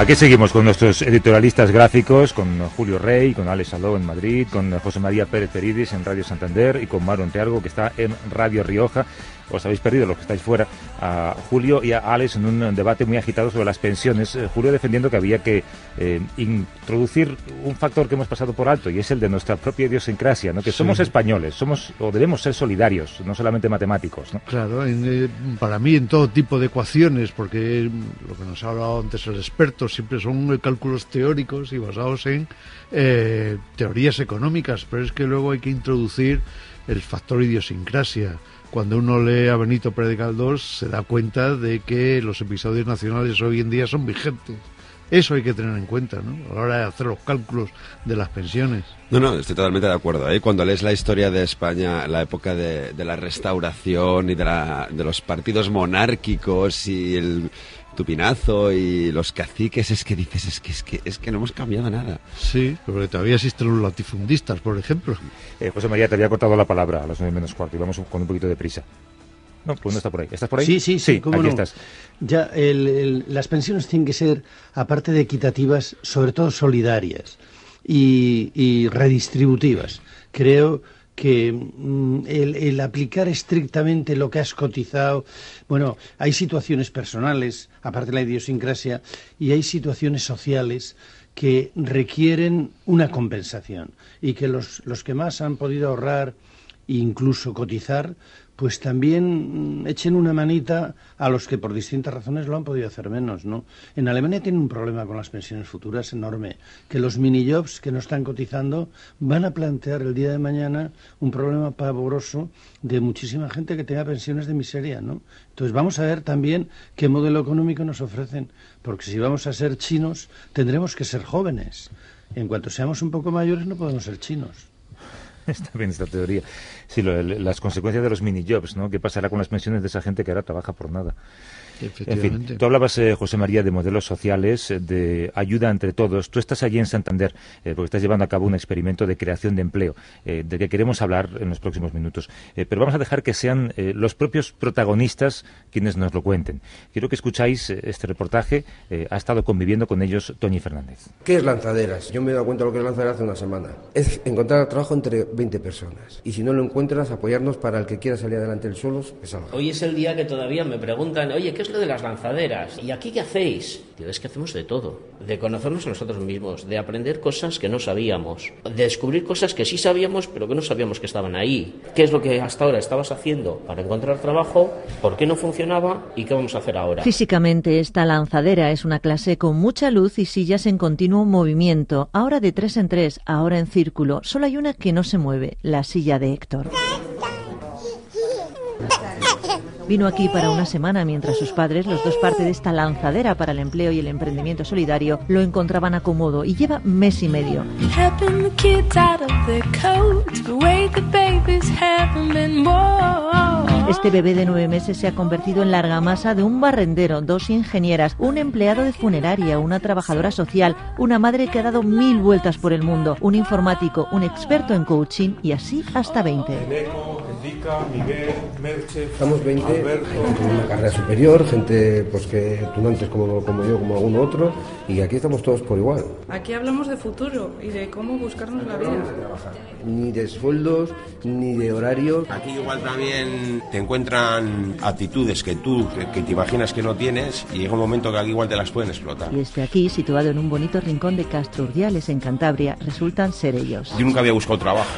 [0.00, 4.78] Aquí seguimos con nuestros editorialistas gráficos, con Julio Rey, con Alex Saló en Madrid, con
[4.78, 8.62] José María Pérez Peridis en Radio Santander y con Maro Enteargo, que está en Radio
[8.62, 9.04] Rioja
[9.50, 10.66] os habéis perdido los que estáis fuera,
[11.00, 14.34] a Julio y a Alex en un debate muy agitado sobre las pensiones.
[14.36, 15.64] Eh, Julio defendiendo que había que
[15.98, 19.86] eh, introducir un factor que hemos pasado por alto y es el de nuestra propia
[19.86, 20.62] idiosincrasia, ¿no?
[20.62, 24.32] que somos españoles, somos o debemos ser solidarios, no solamente matemáticos.
[24.34, 24.40] ¿no?
[24.40, 25.28] Claro, eh,
[25.58, 27.90] para mí en todo tipo de ecuaciones, porque
[28.28, 32.48] lo que nos ha hablado antes el experto siempre son cálculos teóricos y basados en
[33.76, 36.40] teorías económicas, pero es que luego hay que introducir
[36.88, 38.38] el factor idiosincrasia
[38.70, 43.40] cuando uno lee a Benito Pérez Galdós se da cuenta de que los episodios nacionales
[43.42, 44.56] hoy en día son vigentes.
[45.10, 46.52] Eso hay que tener en cuenta, ¿no?
[46.52, 47.70] A la hora de hacer los cálculos
[48.04, 48.84] de las pensiones.
[49.10, 50.30] No, no, estoy totalmente de acuerdo.
[50.30, 50.40] ¿eh?
[50.40, 54.86] Cuando lees la historia de España, la época de, de la restauración y de, la,
[54.88, 57.50] de los partidos monárquicos y el
[57.96, 61.52] Tupinazo y los caciques, es que dices, es que, es que, es que no hemos
[61.52, 62.20] cambiado nada.
[62.38, 65.16] Sí, porque todavía existen los latifundistas, por ejemplo.
[65.58, 68.00] Eh, José María, te había cortado la palabra a las nueve menos cuarto y vamos
[68.10, 68.82] con un poquito de prisa.
[69.64, 70.28] No, pues no está por ahí.
[70.30, 70.66] ¿Estás por ahí?
[70.66, 71.22] Sí, sí, sí.
[71.32, 71.74] aquí estás.
[72.20, 74.42] Ya, las pensiones tienen que ser,
[74.74, 77.38] aparte de equitativas, sobre todo solidarias
[77.86, 80.00] y, y redistributivas.
[80.32, 80.82] Creo
[81.20, 85.26] que mm, el, aplicar estrictamente lo que has cotizado,
[85.68, 89.02] bueno, hay situaciones personales, aparte de la idiosincrasia,
[89.38, 90.96] y hay situaciones sociales
[91.34, 93.90] que requieren una compensación
[94.22, 96.32] y que los, los que más han podido ahorrar
[96.88, 98.14] e incluso cotizar,
[98.60, 102.88] pues también mm, echen una manita a los que por distintas razones lo han podido
[102.88, 103.64] hacer menos, ¿no?
[103.96, 107.98] En Alemania tienen un problema con las pensiones futuras enorme, que los mini-jobs que no
[107.98, 112.50] están cotizando van a plantear el día de mañana un problema pavoroso
[112.82, 115.22] de muchísima gente que tenga pensiones de miseria, ¿no?
[115.48, 118.52] Entonces vamos a ver también qué modelo económico nos ofrecen,
[118.82, 121.88] porque si vamos a ser chinos tendremos que ser jóvenes.
[122.34, 124.69] En cuanto seamos un poco mayores no podemos ser chinos.
[125.62, 126.42] Está bien esta teoría.
[126.86, 128.90] Sí, las consecuencias de los mini-jobs, ¿no?
[128.90, 131.14] ¿Qué pasará con las pensiones de esa gente que ahora trabaja por nada?
[132.06, 136.30] En fin, tú hablabas, eh, José María, de modelos sociales, eh, de ayuda entre todos.
[136.30, 139.56] Tú estás allí en Santander eh, porque estás llevando a cabo un experimento de creación
[139.56, 142.28] de empleo, de que queremos hablar en los próximos minutos.
[142.54, 146.60] pero vamos a dejar que sean los propios protagonistas quienes nos lo cuenten.
[146.92, 148.64] Quiero que escucháis este reportaje.
[149.10, 151.08] ha estado conviviendo con ellos Toñi Fernández.
[151.24, 152.10] ¿Qué es lanzaderas?
[152.12, 153.68] Yo me he dado cuenta de lo que es lanzaderas hace una semana.
[153.94, 156.20] Es encontrar trabajo entre 20 personas.
[156.24, 159.26] Y si no lo encuentras, apoyarnos para el que quiera salir adelante el solos, que
[159.26, 159.48] salga.
[159.52, 162.82] Hoy es el día que todavía me preguntan, oye, ¿qué es de las lanzaderas.
[162.82, 163.82] ¿Y aquí qué hacéis?
[164.08, 165.00] es que hacemos de todo.
[165.20, 169.64] De conocernos a nosotros mismos, de aprender cosas que no sabíamos, de descubrir cosas que
[169.64, 171.80] sí sabíamos, pero que no sabíamos que estaban ahí.
[171.94, 174.72] ¿Qué es lo que hasta ahora estabas haciendo para encontrar trabajo?
[175.02, 176.06] ¿Por qué no funcionaba?
[176.16, 177.02] ¿Y qué vamos a hacer ahora?
[177.02, 182.08] Físicamente, esta lanzadera es una clase con mucha luz y sillas en continuo movimiento.
[182.12, 184.20] Ahora de tres en tres, ahora en círculo.
[184.22, 186.70] Solo hay una que no se mueve, la silla de Héctor.
[189.90, 193.50] Vino aquí para una semana mientras sus padres, los dos parte de esta lanzadera para
[193.50, 197.64] el empleo y el emprendimiento solidario, lo encontraban acomodo y lleva mes y medio.
[203.90, 207.50] Este bebé de nueve meses se ha convertido en larga masa de un barrendero, dos
[207.50, 212.56] ingenieras, un empleado de funeraria, una trabajadora social, una madre que ha dado mil vueltas
[212.56, 216.52] por el mundo, un informático, un experto en coaching y así hasta 20.
[218.94, 224.16] Estamos 20, con una carrera superior, gente pues que tunantes como, como yo, como algún
[224.16, 224.52] otro,
[224.86, 226.04] y aquí estamos todos por igual.
[226.28, 228.90] Aquí hablamos de futuro y de cómo buscarnos la vida.
[229.84, 230.90] Ni de sueldos,
[231.24, 232.30] ni de horarios.
[232.30, 237.58] Aquí igual también te encuentran actitudes que tú, que, te imaginas que no tienes, y
[237.58, 239.32] llega un momento que aquí igual te las pueden explotar.
[239.34, 243.54] Y este aquí, situado en un bonito rincón de Castro Urdiales, en Cantabria, resultan ser
[243.54, 243.92] ellos.
[243.98, 244.88] Yo nunca había buscado trabajo,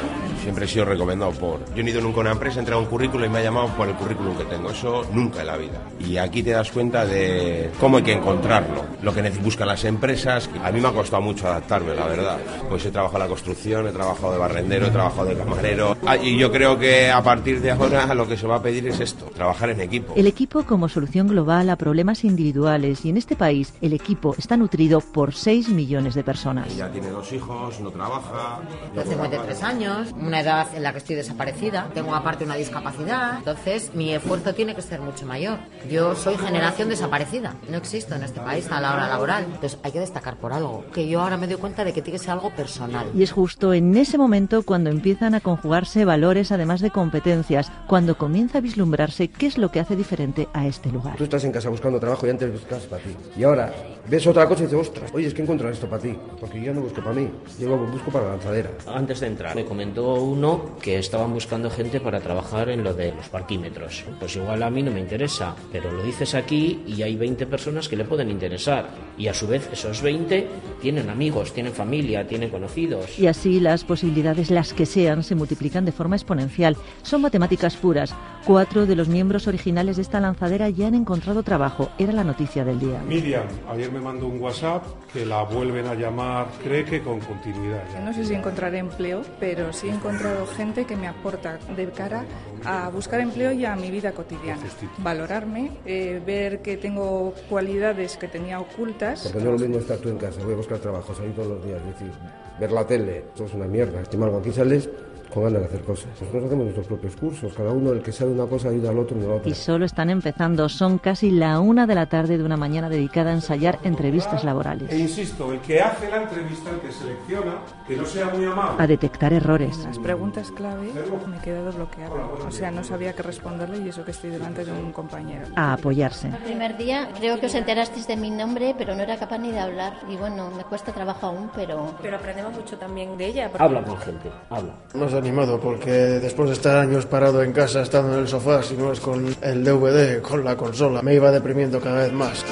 [0.41, 1.59] siempre he sido recomendado por...
[1.73, 3.67] Yo he ido nunca a una empresa, he entrado un currículum y me ha llamado
[3.75, 4.69] por el currículum que tengo.
[4.69, 5.81] Eso nunca en la vida.
[5.99, 10.49] Y aquí te das cuenta de cómo hay que encontrarlo, lo que buscan las empresas.
[10.63, 12.37] A mí me ha costado mucho adaptarme, la verdad.
[12.69, 15.97] Pues he trabajado en la construcción, he trabajado de barrendero, he trabajado de camarero.
[16.05, 18.87] Ah, y yo creo que a partir de ahora lo que se va a pedir
[18.87, 20.13] es esto, trabajar en equipo.
[20.15, 23.05] El equipo como solución global a problemas individuales.
[23.05, 26.73] Y en este país el equipo está nutrido por 6 millones de personas.
[26.73, 28.61] Ella tiene dos hijos, no trabaja.
[28.93, 31.89] Tengo 53 años, una edad en la que estoy desaparecida.
[31.93, 33.37] Tengo aparte una discapacidad.
[33.37, 35.59] Entonces, mi esfuerzo tiene que ser mucho mayor.
[35.89, 37.55] Yo soy generación desaparecida.
[37.69, 39.43] No existo en este país a la hora laboral.
[39.45, 40.85] Entonces, hay que destacar por algo.
[40.93, 43.07] Que yo ahora me doy cuenta de que tiene que ser algo personal.
[43.13, 48.17] Y es justo en ese momento cuando empiezan a conjugarse valores además de competencias, cuando
[48.17, 51.17] comienza a vislumbrarse qué es lo que hace diferente a este lugar.
[51.17, 53.15] Tú estás en casa buscando trabajo y antes buscas para ti.
[53.37, 53.73] Y ahora
[54.07, 56.15] ves otra cosa y dices, ostras, oye, es que encuentro esto para ti.
[56.39, 57.29] Porque yo no busco para mí,
[57.59, 58.71] yo busco para la lanzadera.
[58.87, 63.13] Antes de entrar, me comentó uno que estaban buscando gente para trabajar en lo de
[63.13, 64.05] los parquímetros.
[64.19, 67.87] Pues igual a mí no me interesa, pero lo dices aquí y hay 20 personas
[67.87, 68.89] que le pueden interesar.
[69.17, 70.47] Y a su vez, esos 20
[70.81, 73.17] tienen amigos, tienen familia, tienen conocidos.
[73.17, 76.75] Y así las posibilidades, las que sean, se multiplican de forma exponencial.
[77.03, 78.13] Son matemáticas puras.
[78.45, 81.89] Cuatro de los miembros originales de esta lanzadera ya han encontrado trabajo.
[81.97, 83.01] Era la noticia del día.
[83.07, 87.83] Miriam, ayer me mandó un WhatsApp que la vuelven a llamar, cree que con continuidad.
[88.03, 92.25] No sé si encontraré empleo, pero sí he encontrado gente que me aporta de cara
[92.65, 94.61] a buscar empleo y a mi vida cotidiana.
[94.97, 99.23] Valorarme, eh, ver que tengo cualidades que tenía ocultas.
[99.23, 101.49] Porque no es lo mismo estar tú en casa, voy a buscar trabajo, salir todos
[101.49, 102.11] los días, decir,
[102.59, 104.01] ver la tele, eso es una mierda.
[104.01, 104.89] Estimar, aquí sales
[105.33, 106.07] con ganas de hacer cosas.
[106.19, 109.17] Nosotros hacemos nuestros propios cursos, cada uno el que sabe una cosa ayuda al otro
[109.17, 109.49] y la otra.
[109.49, 113.31] Y solo están empezando, son casi la una de la tarde de una mañana dedicada
[113.31, 114.91] a ensayar entrevistas laborales.
[114.91, 117.55] E insisto, el que hace la entrevista, el que selecciona,
[117.87, 118.83] que no sea muy amable.
[118.83, 119.77] A detectar errores.
[119.79, 120.91] Las preguntas clave
[121.27, 122.13] me he quedado bloqueado.
[122.47, 125.47] O sea, no sabía qué responderle y eso que estoy delante de un compañero.
[125.55, 126.27] A apoyarse.
[126.27, 129.51] El primer día creo que os enterasteis de mi nombre, pero no era capaz ni
[129.51, 129.93] de hablar.
[130.09, 131.95] Y bueno, me cuesta trabajo aún, pero...
[132.01, 133.49] Pero aprendemos mucho también de ella.
[133.57, 134.73] Habla con gente, habla
[135.23, 135.89] animado porque
[136.19, 139.33] después de estar años parado en casa, estando en el sofá, si no es con
[139.41, 142.43] el DVD, con la consola, me iba deprimiendo cada vez más.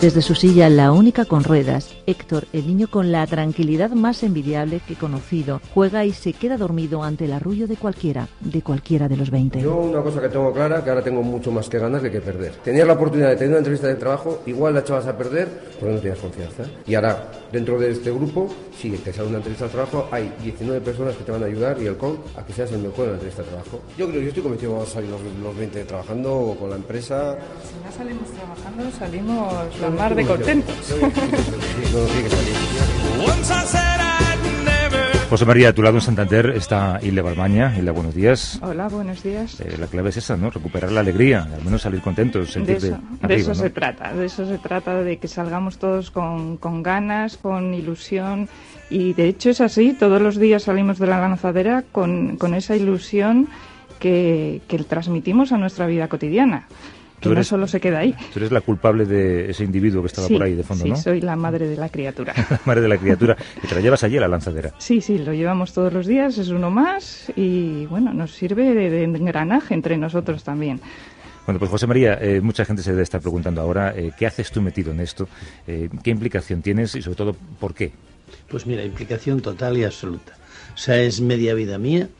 [0.00, 4.80] Desde su silla, la única con ruedas, Héctor, el niño con la tranquilidad más envidiable
[4.86, 9.08] que he conocido, juega y se queda dormido ante el arrullo de cualquiera, de cualquiera
[9.08, 9.60] de los 20.
[9.60, 12.20] Yo una cosa que tengo clara, que ahora tengo mucho más que ganar que que
[12.20, 12.52] perder.
[12.62, 15.48] Tenías la oportunidad de tener una entrevista de trabajo, igual la echabas a perder
[15.80, 16.62] porque no tenías confianza.
[16.86, 18.48] Y ahora, dentro de este grupo,
[18.80, 21.76] si te sale una entrevista de trabajo, hay 19 personas que te van a ayudar
[21.82, 23.80] y el CON a que seas el mejor en la entrevista de trabajo.
[23.98, 26.76] Yo creo, yo estoy convencido que vamos a salir los, los 20 trabajando con la
[26.76, 27.36] empresa.
[27.64, 30.76] Si no salimos trabajando, salimos la mar de contentos.
[35.30, 37.76] José María, a tu lado en Santander está Ile Balmaña.
[37.78, 38.58] Ile, buenos días.
[38.62, 39.60] Hola, buenos días.
[39.60, 40.48] Eh, la clave es esa, ¿no?
[40.48, 44.24] Recuperar la alegría, al menos salir contentos, sentirte De eso, de eso se trata, de
[44.24, 48.48] eso se trata, de que salgamos todos con, con ganas, con ilusión.
[48.88, 52.74] Y de hecho es así, todos los días salimos de la lanzadera con, con esa
[52.74, 53.48] ilusión
[53.98, 56.68] que, que transmitimos a nuestra vida cotidiana
[57.20, 58.14] que no solo se queda ahí.
[58.32, 60.96] Tú eres la culpable de ese individuo que estaba por ahí de fondo, sí, ¿no?
[60.96, 62.34] Sí, soy la madre de la criatura.
[62.50, 63.36] la madre de la criatura.
[63.62, 64.72] Y te la llevas allí a la lanzadera.
[64.78, 68.90] Sí, sí, lo llevamos todos los días, es uno más y bueno, nos sirve de,
[68.90, 70.80] de engranaje entre nosotros también.
[71.48, 74.50] Bueno, pues José María, eh, mucha gente se debe estar preguntando ahora, eh, ¿qué haces
[74.50, 75.28] tú metido en esto?
[75.66, 77.90] Eh, ¿Qué implicación tienes y sobre todo, por qué?
[78.50, 80.34] Pues mira, implicación total y absoluta.
[80.74, 82.10] O sea, es media vida mía.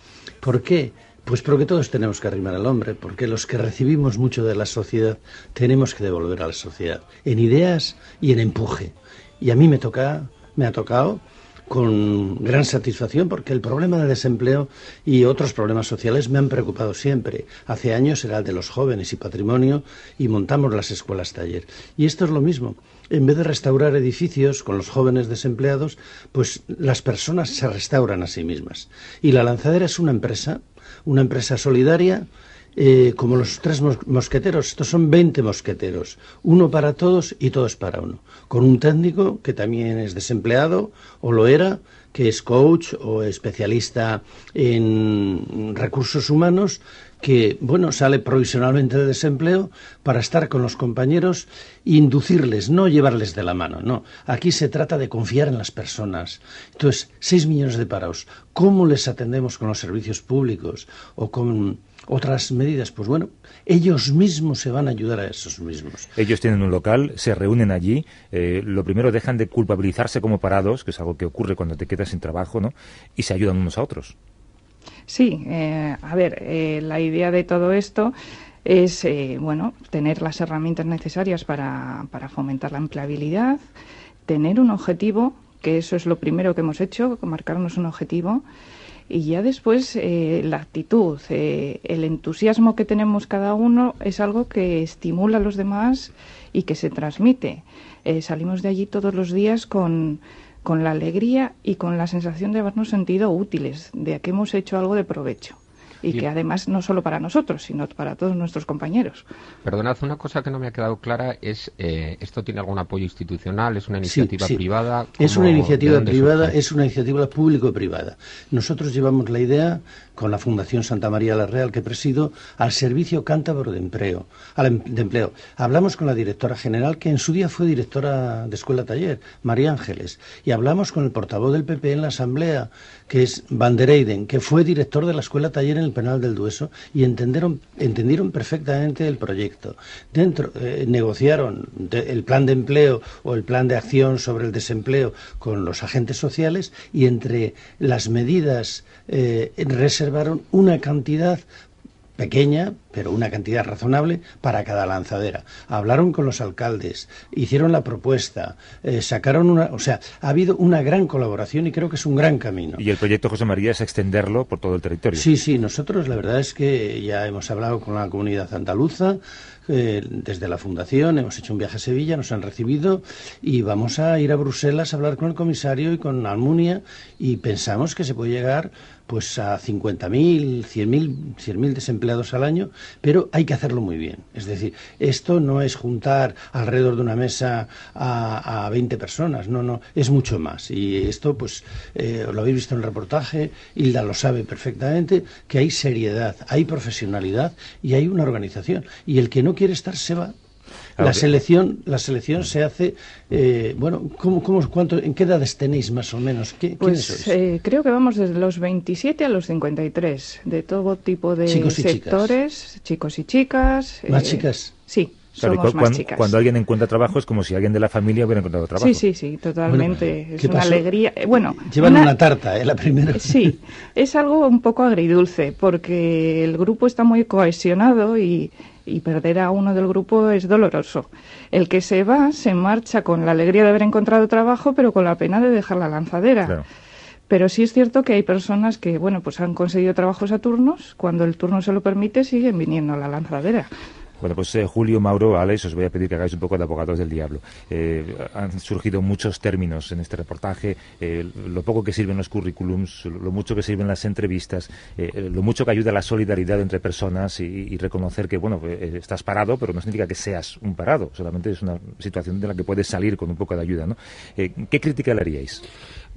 [0.41, 0.93] ¿Por qué?
[1.29, 4.65] Pues porque todos tenemos que arrimar al hombre, porque los que recibimos mucho de la
[4.65, 5.19] sociedad
[5.53, 8.95] tenemos que devolver a la sociedad, en ideas y en empuje.
[9.39, 11.21] Y a mí me toca, me ha tocado
[11.69, 14.71] con gran satisfacción porque el problema de desempleo
[15.05, 17.45] y otros problemas sociales me han preocupado siempre.
[17.67, 19.83] Hace años era el de los jóvenes y patrimonio
[20.19, 21.67] y montamos las escuelas taller.
[21.99, 22.75] Y esto es lo mismo.
[23.11, 25.99] En vez de restaurar edificios con los jóvenes desempleados,
[26.33, 28.89] pues las personas se restauran a sí mismas.
[29.21, 30.63] Y la lanzadera es una empresa
[31.05, 32.27] una empresa solidaria
[32.81, 34.69] eh, como los tres mosqueteros.
[34.69, 38.21] Estos son 20 mosqueteros, uno para todos y todos para uno.
[38.47, 41.81] Con un técnico que también es desempleado o lo era,
[42.13, 44.23] que es coach o especialista
[44.55, 46.81] en recursos humanos,
[47.21, 49.71] que, bueno, sale provisionalmente de desempleo
[50.03, 51.49] para estar con los compañeros
[51.85, 54.05] e inducirles, no llevarles de la mano, no.
[54.27, 56.41] Aquí se trata de confiar en las personas.
[56.73, 58.27] Entonces, seis millones de parados.
[58.53, 62.93] ¿Cómo les atendemos con los servicios públicos o con otras medidas?
[62.93, 63.31] Pues bueno,
[63.67, 66.09] ellos mismos se van a ayudar a esos mismos.
[66.17, 70.85] Ellos tienen un local, se reúnen allí, eh, lo primero dejan de culpabilizarse como parados,
[70.85, 72.73] que es algo que ocurre cuando te quedas sin trabajo, ¿no?
[73.17, 74.17] Y se ayudan unos a otros.
[75.09, 78.13] Sí, eh, a ver, eh, la idea de todo esto
[78.63, 83.59] es, eh, bueno, tener las herramientas necesarias para, para fomentar la empleabilidad,
[84.27, 88.43] tener un objetivo, que eso es lo primero que hemos hecho, marcarnos un objetivo,
[89.09, 94.49] y ya después eh, la actitud, eh, el entusiasmo que tenemos cada uno es algo
[94.49, 96.13] que estimula a los demás
[96.53, 97.63] y que se transmite.
[98.05, 100.21] Eh, salimos de allí todos los días con,
[100.69, 104.79] con la alegría y con la sensación de habernos sentido útiles, de que hemos hecho
[104.79, 105.57] algo de provecho
[106.03, 109.25] y que además no solo para nosotros, sino para todos nuestros compañeros.
[109.65, 113.05] Perdonad, una cosa que no me ha quedado clara es, eh, ¿esto tiene algún apoyo
[113.05, 113.77] institucional?
[113.77, 115.07] ¿Es una iniciativa privada?
[115.19, 118.17] Es una iniciativa privada, es una iniciativa público-privada.
[118.51, 119.81] Nosotros llevamos la idea
[120.15, 124.27] con la Fundación Santa María la Real que presido al Servicio Cántabro de Empleo,
[124.57, 125.33] em, de Empleo.
[125.57, 129.71] Hablamos con la directora general, que en su día fue directora de Escuela Taller, María
[129.71, 132.71] Ángeles, y hablamos con el portavoz del PP en la Asamblea,
[133.07, 136.35] que es Van der Eyden, que fue director de la Escuela Taller en Penal del
[136.35, 139.77] Dueso, y entendieron, entendieron perfectamente el proyecto.
[140.13, 145.13] Dentro eh, negociaron el plan de empleo o el plan de acción sobre el desempleo
[145.39, 151.41] con los agentes sociales y entre las medidas eh, reservaron una cantidad
[152.19, 155.45] pequeña, pero una cantidad razonable para cada lanzadera.
[155.69, 159.67] Hablaron con los alcaldes, hicieron la propuesta, eh, sacaron una...
[159.67, 162.77] O sea, ha habido una gran colaboración y creo que es un gran camino.
[162.81, 165.19] Y el proyecto José María es extenderlo por todo el territorio.
[165.19, 169.19] Sí, sí, nosotros la verdad es que ya hemos hablado con la comunidad andaluza,
[169.71, 173.03] eh, desde la Fundación, hemos hecho un viaje a Sevilla, nos han recibido
[173.43, 176.81] y vamos a ir a Bruselas a hablar con el comisario y con Almunia
[177.19, 178.71] y pensamos que se puede llegar
[179.09, 184.19] pues a 50.000, 100.000 100 desempleados al año, pero hay que hacerlo muy bien.
[184.35, 189.63] Es decir, esto no es juntar alrededor de una mesa a, a 20 personas, no,
[189.63, 190.71] no, es mucho más.
[190.71, 195.59] Y esto, pues, eh, lo habéis visto en el reportaje, Hilda lo sabe perfectamente, que
[195.59, 198.85] hay seriedad, hay profesionalidad y hay una organización.
[199.07, 200.35] Y el que no quiere estar se va.
[200.99, 202.97] La selección, la selección se hace,
[203.31, 206.57] eh, bueno, ¿cómo, cómo, cuánto, ¿en qué edades tenéis más o menos?
[206.79, 211.47] pues eh, creo que vamos desde los 27 a los 53, de todo tipo de
[211.71, 214.01] sectores, chicos y chicas.
[214.09, 214.75] ¿Más eh, chicas?
[214.87, 215.13] Sí.
[215.33, 216.17] somos más chicas.
[216.17, 218.89] cuando alguien encuentra trabajo es como si alguien de la familia hubiera encontrado trabajo.
[218.89, 220.35] Sí, sí, sí, totalmente.
[220.35, 221.13] es una alegría.
[221.29, 222.65] Bueno, llevan una, tarta, ¿eh?
[222.65, 223.15] La primera.
[223.21, 223.61] Sí,
[223.95, 228.51] es algo un poco agridulce porque el grupo está muy cohesionado y
[228.89, 231.11] y perder a uno del grupo es doloroso.
[231.51, 235.05] El que se va se marcha con la alegría de haber encontrado trabajo, pero con
[235.05, 236.65] la pena de dejar la lanzadera.
[237.29, 240.95] Pero sí es cierto que hay personas que, bueno, pues han conseguido trabajos a turnos,
[240.97, 243.67] cuando el turno se lo permite siguen viniendo a la lanzadera.
[244.21, 246.65] Bueno, pues eh, Julio, Mauro, Alex, os voy a pedir que hagáis un poco de
[246.65, 247.41] abogados del diablo.
[247.71, 253.05] Eh, han surgido muchos términos en este reportaje, eh, lo poco que sirven los currículums,
[253.05, 257.77] lo mucho que sirven las entrevistas, lo mucho que ayuda la solidaridad entre personas y,
[257.79, 261.79] reconocer que, bueno, estás parado, pero no significa que seas un parado, solamente es una
[261.99, 263.97] situación de la que puedes salir con un poco de ayuda, ¿no?
[264.37, 265.63] ¿Qué crítica le haríais?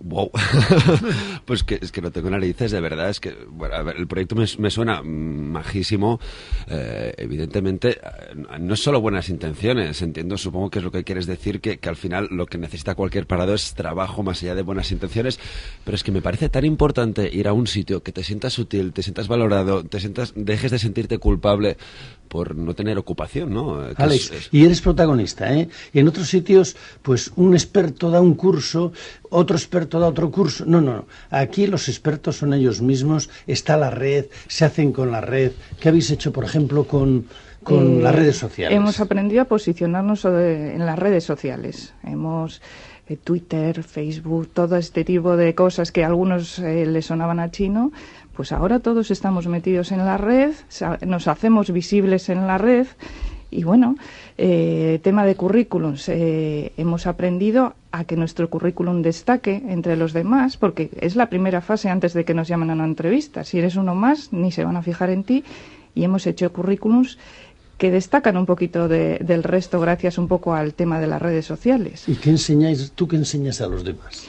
[0.04, 0.32] Wow.
[1.46, 3.10] pues que, es que no tengo narices, de verdad.
[3.10, 6.20] Es que, bueno, a ver, el proyecto me, suena majísimo.
[6.68, 11.28] Eh, evidentemente, eh, no es solo buenas intenciones, entiendo, supongo que es lo que quieres
[11.28, 14.64] decir, que, que, al final lo que necesita cualquier parado es trabajo más allá de
[14.64, 15.40] buenas intenciones.
[15.84, 18.94] Pero es que me parece tan importante ir a un sitio que te sientas útil,
[18.94, 21.78] te sientas valorado, te sientas, dejes de sentirte culpable
[22.32, 23.84] por no tener ocupación, ¿no?
[23.98, 25.68] Alex, y eres protagonista, ¿eh?
[25.92, 28.94] Y en otros sitios, pues un experto da un curso,
[29.30, 30.64] otro experto da otro curso.
[30.66, 31.06] No, no, no.
[31.30, 35.52] Aquí los expertos son ellos mismos, está la red, se hacen con la red.
[35.82, 37.26] ¿Qué habéis hecho, por ejemplo, con,
[37.64, 38.78] con eh, las redes sociales?
[38.78, 41.94] Hemos aprendido a posicionarnos en las redes sociales.
[42.02, 42.62] Hemos
[43.12, 47.52] eh, Twitter, Facebook, todo este tipo de cosas que a algunos eh, les sonaban a
[47.52, 47.92] chino,
[48.42, 50.56] pues ahora todos estamos metidos en la red,
[51.06, 52.88] nos hacemos visibles en la red
[53.52, 53.98] y bueno,
[54.36, 60.58] eh, tema de currículums, eh, hemos aprendido a que nuestro currículum destaque entre los demás,
[60.58, 63.44] porque es la primera fase antes de que nos llamen a una entrevista.
[63.44, 65.44] Si eres uno más, ni se van a fijar en ti.
[65.94, 67.20] Y hemos hecho currículums
[67.78, 72.10] que destacan un poquito del resto gracias un poco al tema de las redes sociales.
[72.10, 74.28] ¿Y qué enseñáis, tú qué enseñas a los demás?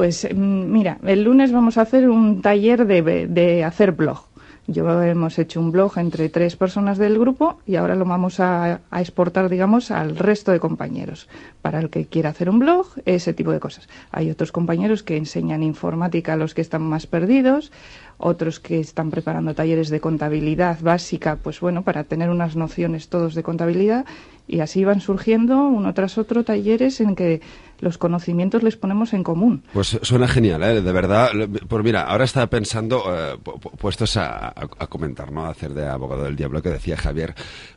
[0.00, 4.24] Pues mm, mira, el lunes vamos a hacer un taller de, de hacer blog.
[4.66, 8.80] Yo hemos hecho un blog entre tres personas del grupo y ahora lo vamos a,
[8.90, 11.28] a, exportar, digamos, al resto de compañeros.
[11.60, 13.90] Para el que quiera hacer un blog, ese tipo de cosas.
[14.10, 17.70] Hay otros compañeros que enseñan informática a los que están más perdidos,
[18.16, 23.34] otros que están preparando talleres de contabilidad básica, pues bueno, para tener unas nociones todos
[23.34, 24.06] de contabilidad
[24.50, 27.40] y así van surgiendo uno tras otro talleres en que
[27.80, 29.62] los conocimientos les ponemos en común.
[29.72, 30.80] Pues suena genial, ¿eh?
[30.80, 31.30] de verdad.
[31.68, 33.38] Pues mira, ahora estaba pensando, eh,
[33.78, 34.54] puestos a,
[34.88, 35.46] comentar, ¿no?
[35.46, 37.34] A hacer de abogado del diablo, que decía Javier,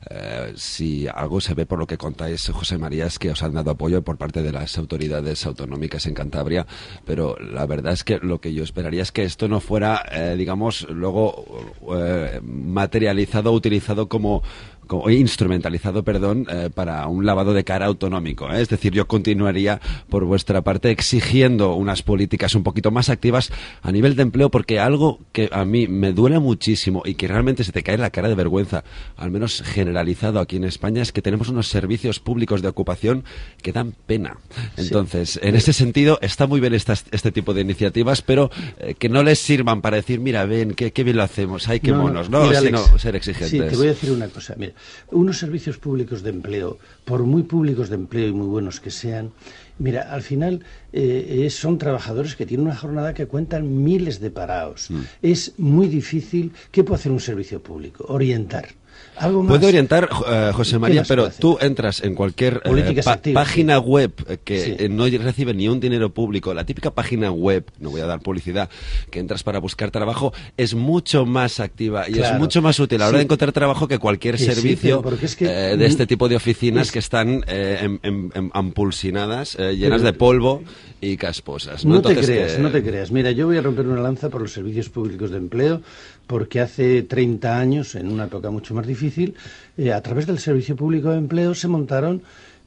[0.10, 3.54] eh, si algo se ve por lo que contáis, José María, es que os han
[3.54, 6.66] dado apoyo por parte de las autoridades autonómicas en Cantabria,
[7.06, 10.04] pero la verdad es que lo que yo esperaría es que esto no fuera,
[10.38, 11.46] digamos, luego
[12.44, 14.44] materializado, utilizado como
[15.10, 18.52] instrumentalizado, perdón, eh, para un lavado de cara autonómico.
[18.52, 18.62] ¿eh?
[18.62, 23.92] Es decir, yo continuaría por vuestra parte exigiendo unas políticas un poquito más activas a
[23.92, 27.72] nivel de empleo, porque algo que a mí me duele muchísimo y que realmente se
[27.72, 28.84] te cae la cara de vergüenza,
[29.18, 33.24] al menos generalizado aquí en España, es que tenemos unos servicios públicos de ocupación
[33.62, 34.38] que dan pena.
[34.78, 39.24] Entonces, en ese sentido, está muy bien este tipo de iniciativas, pero eh, que no
[39.24, 43.00] les sirvan para decir, mira, ven, qué, bien lo hacemos, hay que monos, no, sino
[43.00, 43.50] ser exigentes.
[43.50, 44.56] Sí, te voy a decir una cosa.
[44.58, 44.74] Mira,
[45.12, 49.32] unos servicios públicos de empleo, por muy públicos de empleo y muy buenos que sean,
[49.80, 54.90] mira, al final eh, son trabajadores que tienen una jornada que cuentan miles de parados.
[54.90, 55.02] Mm.
[55.22, 56.52] Es muy difícil.
[56.72, 58.06] ¿Qué puede hacer un servicio público?
[58.08, 58.70] Orientar
[59.48, 63.02] Puede orientar, eh, José María, pero tú entras en cualquier eh,
[63.34, 64.12] página web
[64.44, 68.06] que eh, no recibe ni un dinero público, la típica página web, no voy a
[68.06, 68.70] dar publicidad,
[69.12, 73.06] que entras para buscar trabajo, es mucho más activa y es mucho más útil a
[73.06, 75.02] la hora de encontrar trabajo que cualquier servicio
[75.40, 77.46] de este tipo de oficinas que están
[78.54, 80.64] ampulsinadas, llenas de polvo
[81.02, 81.86] y casposas.
[81.86, 83.12] No, te creas, no te creas.
[83.12, 85.82] Mira, yo voy a romper una lanza por los servicios públicos de empleo
[86.28, 89.36] porque hace 30 años, en una época mucho más difícil,
[89.78, 92.22] eh, a través del Servicio Público de Empleo se montaron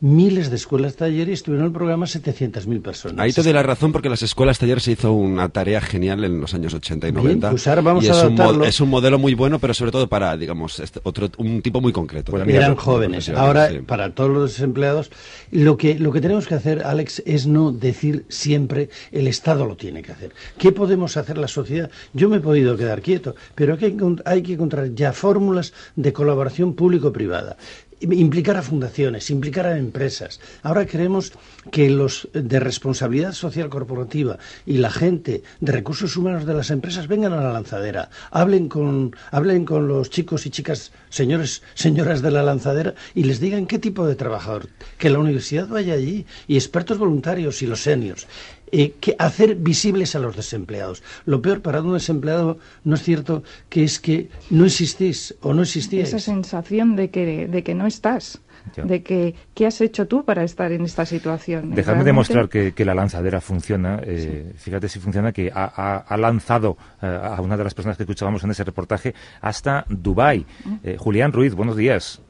[0.07, 3.19] miles de escuelas taller y estuvieron en el programa 700.000 personas.
[3.19, 6.41] Ahí te doy la razón porque las escuelas taller se hizo una tarea genial en
[6.41, 7.51] los años 80 y 90.
[7.51, 10.09] pues ahora vamos y a es, un es un modelo muy bueno, pero sobre todo
[10.09, 12.31] para, digamos, este otro, un tipo muy concreto.
[12.31, 13.29] Pues eran jóvenes.
[13.31, 15.11] Ahora, para todos los desempleados,
[15.51, 19.77] lo que, lo que tenemos que hacer, Alex, es no decir siempre el Estado lo
[19.77, 20.33] tiene que hacer.
[20.57, 21.91] ¿Qué podemos hacer la sociedad?
[22.13, 26.13] Yo me he podido quedar quieto, pero hay que, hay que encontrar ya fórmulas de
[26.13, 27.57] colaboración público-privada
[28.01, 30.41] implicar a fundaciones, implicar a empresas.
[30.63, 31.33] Ahora queremos
[31.71, 37.09] que los de responsabilidad social corporativa y la gente de recursos humanos de las empresas
[37.09, 42.31] vengan a la lanzadera, hablen con, hablen con los chicos y chicas, señores, señoras de
[42.31, 46.57] la lanzadera y les digan qué tipo de trabajador, que la universidad vaya allí y
[46.57, 48.27] expertos voluntarios y los seniors.
[48.73, 51.03] Eh, que hacer visibles a los desempleados.
[51.25, 55.63] Lo peor para un desempleado no es cierto que es que no existís o no
[55.63, 56.09] existíais.
[56.09, 58.43] Esa sensación de que, de que no estás.
[58.75, 61.73] de que qué has hecho tú para estar en esta situación.
[61.73, 64.01] Déjame demostrar que, la lanzadera funciona.
[64.03, 68.43] Eh, fíjate si funciona que ha, lanzado eh, a una de las personas que escuchábamos
[68.43, 70.45] en ese reportaje hasta Dubái.
[70.65, 70.97] Mm.
[70.99, 72.21] Julián Ruiz, buenos días.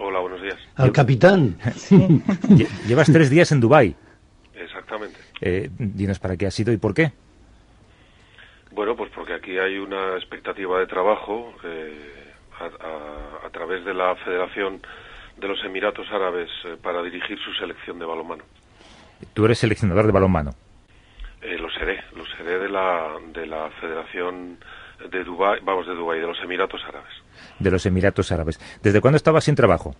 [0.00, 0.56] Hola, buenos días.
[0.76, 1.58] Al capitán.
[2.88, 3.94] Llevas tres días en Dubái.
[4.54, 5.31] Exactamente.
[5.42, 7.12] Eh, dinos para qué ha sido y por qué.
[8.70, 14.80] Bueno, pues porque aquí hay una expectativa de trabajo eh, a, través de la Federación
[15.36, 18.44] de los Emiratos Árabes eh, para dirigir su selección de balonmano.
[19.34, 20.52] ¿Tú eres seleccionador de balonmano?
[21.42, 24.58] Eh, lo seré, lo seré de la, de la Federación
[25.10, 27.12] de Dubái, vamos, de Dubái, de los Emiratos Árabes.
[27.58, 28.58] De los Emiratos Árabes.
[28.82, 29.94] ¿Desde cuándo estabas sin trabajo?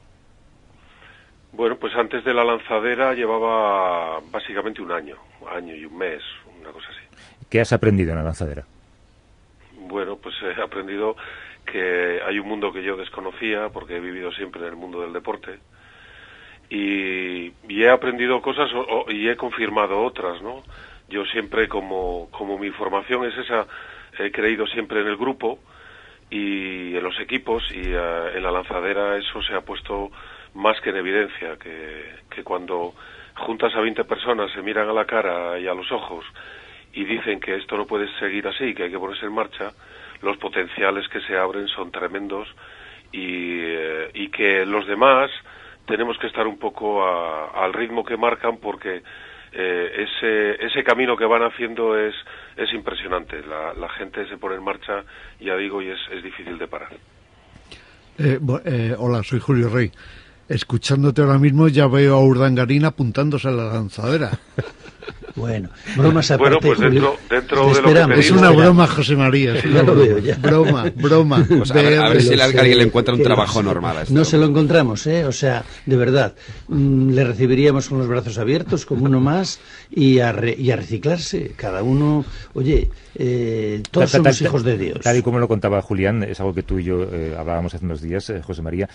[1.53, 5.17] Bueno, pues antes de la lanzadera llevaba básicamente un año,
[5.51, 6.23] año y un mes,
[6.61, 7.47] una cosa así.
[7.51, 8.65] ¿Qué has aprendido en la lanzadera?
[9.77, 11.17] Bueno, pues he aprendido
[11.67, 15.13] que hay un mundo que yo desconocía porque he vivido siempre en el mundo del
[15.13, 15.59] deporte
[16.73, 18.71] y, he aprendido cosas
[19.09, 20.63] y he confirmado otras, ¿no?
[21.09, 23.67] Yo siempre, como, como mi formación es esa,
[24.19, 25.59] he creído siempre en el grupo
[26.31, 30.11] y en los equipos y eh, en la lanzadera eso se ha puesto
[30.55, 32.95] más que en evidencia, que, cuando
[33.37, 36.25] juntas a 20 personas se miran a la cara y a los ojos
[36.93, 39.71] y dicen que esto no puede seguir así, que hay que ponerse en marcha,
[40.21, 42.49] los potenciales que se abren son tremendos
[43.13, 45.31] y, eh, y que los demás
[45.87, 49.03] tenemos que estar un poco al ritmo que marcan porque
[49.53, 52.15] eh, ese, ese camino que van haciendo es,
[52.57, 53.43] es impresionante.
[53.43, 55.05] La, gente se pone en marcha,
[55.41, 56.91] ya digo, y es, es difícil de parar.
[58.19, 59.91] Eh, hola, soy Julio Rey.
[60.53, 64.39] Escuchándote ahora mismo ya veo a Urdangarín apuntándose a la lanzadera.
[65.35, 66.59] Bueno, bromas aparte.
[66.59, 69.55] Bueno, pues dentro, dentro de lo que Es una broma, José María.
[69.65, 70.37] lo veo, ya.
[70.37, 71.47] Broma, broma.
[71.63, 74.07] Pues a, ver, si alguien le encuentra un trabajo normal.
[74.11, 75.25] no se lo encontramos, ¿eh?
[75.25, 76.35] O sea, de verdad,
[76.69, 79.61] mm, le recibiríamos con los brazos abiertos, como uno más,
[79.91, 81.53] y a, y a reciclarse.
[81.57, 85.01] Cada uno, oye, eh, todos somos hijos de Dios.
[85.01, 87.85] Tal y como lo contaba Julián, es algo que tú y yo eh, hablábamos hace
[87.85, 88.89] unos días, eh, José María.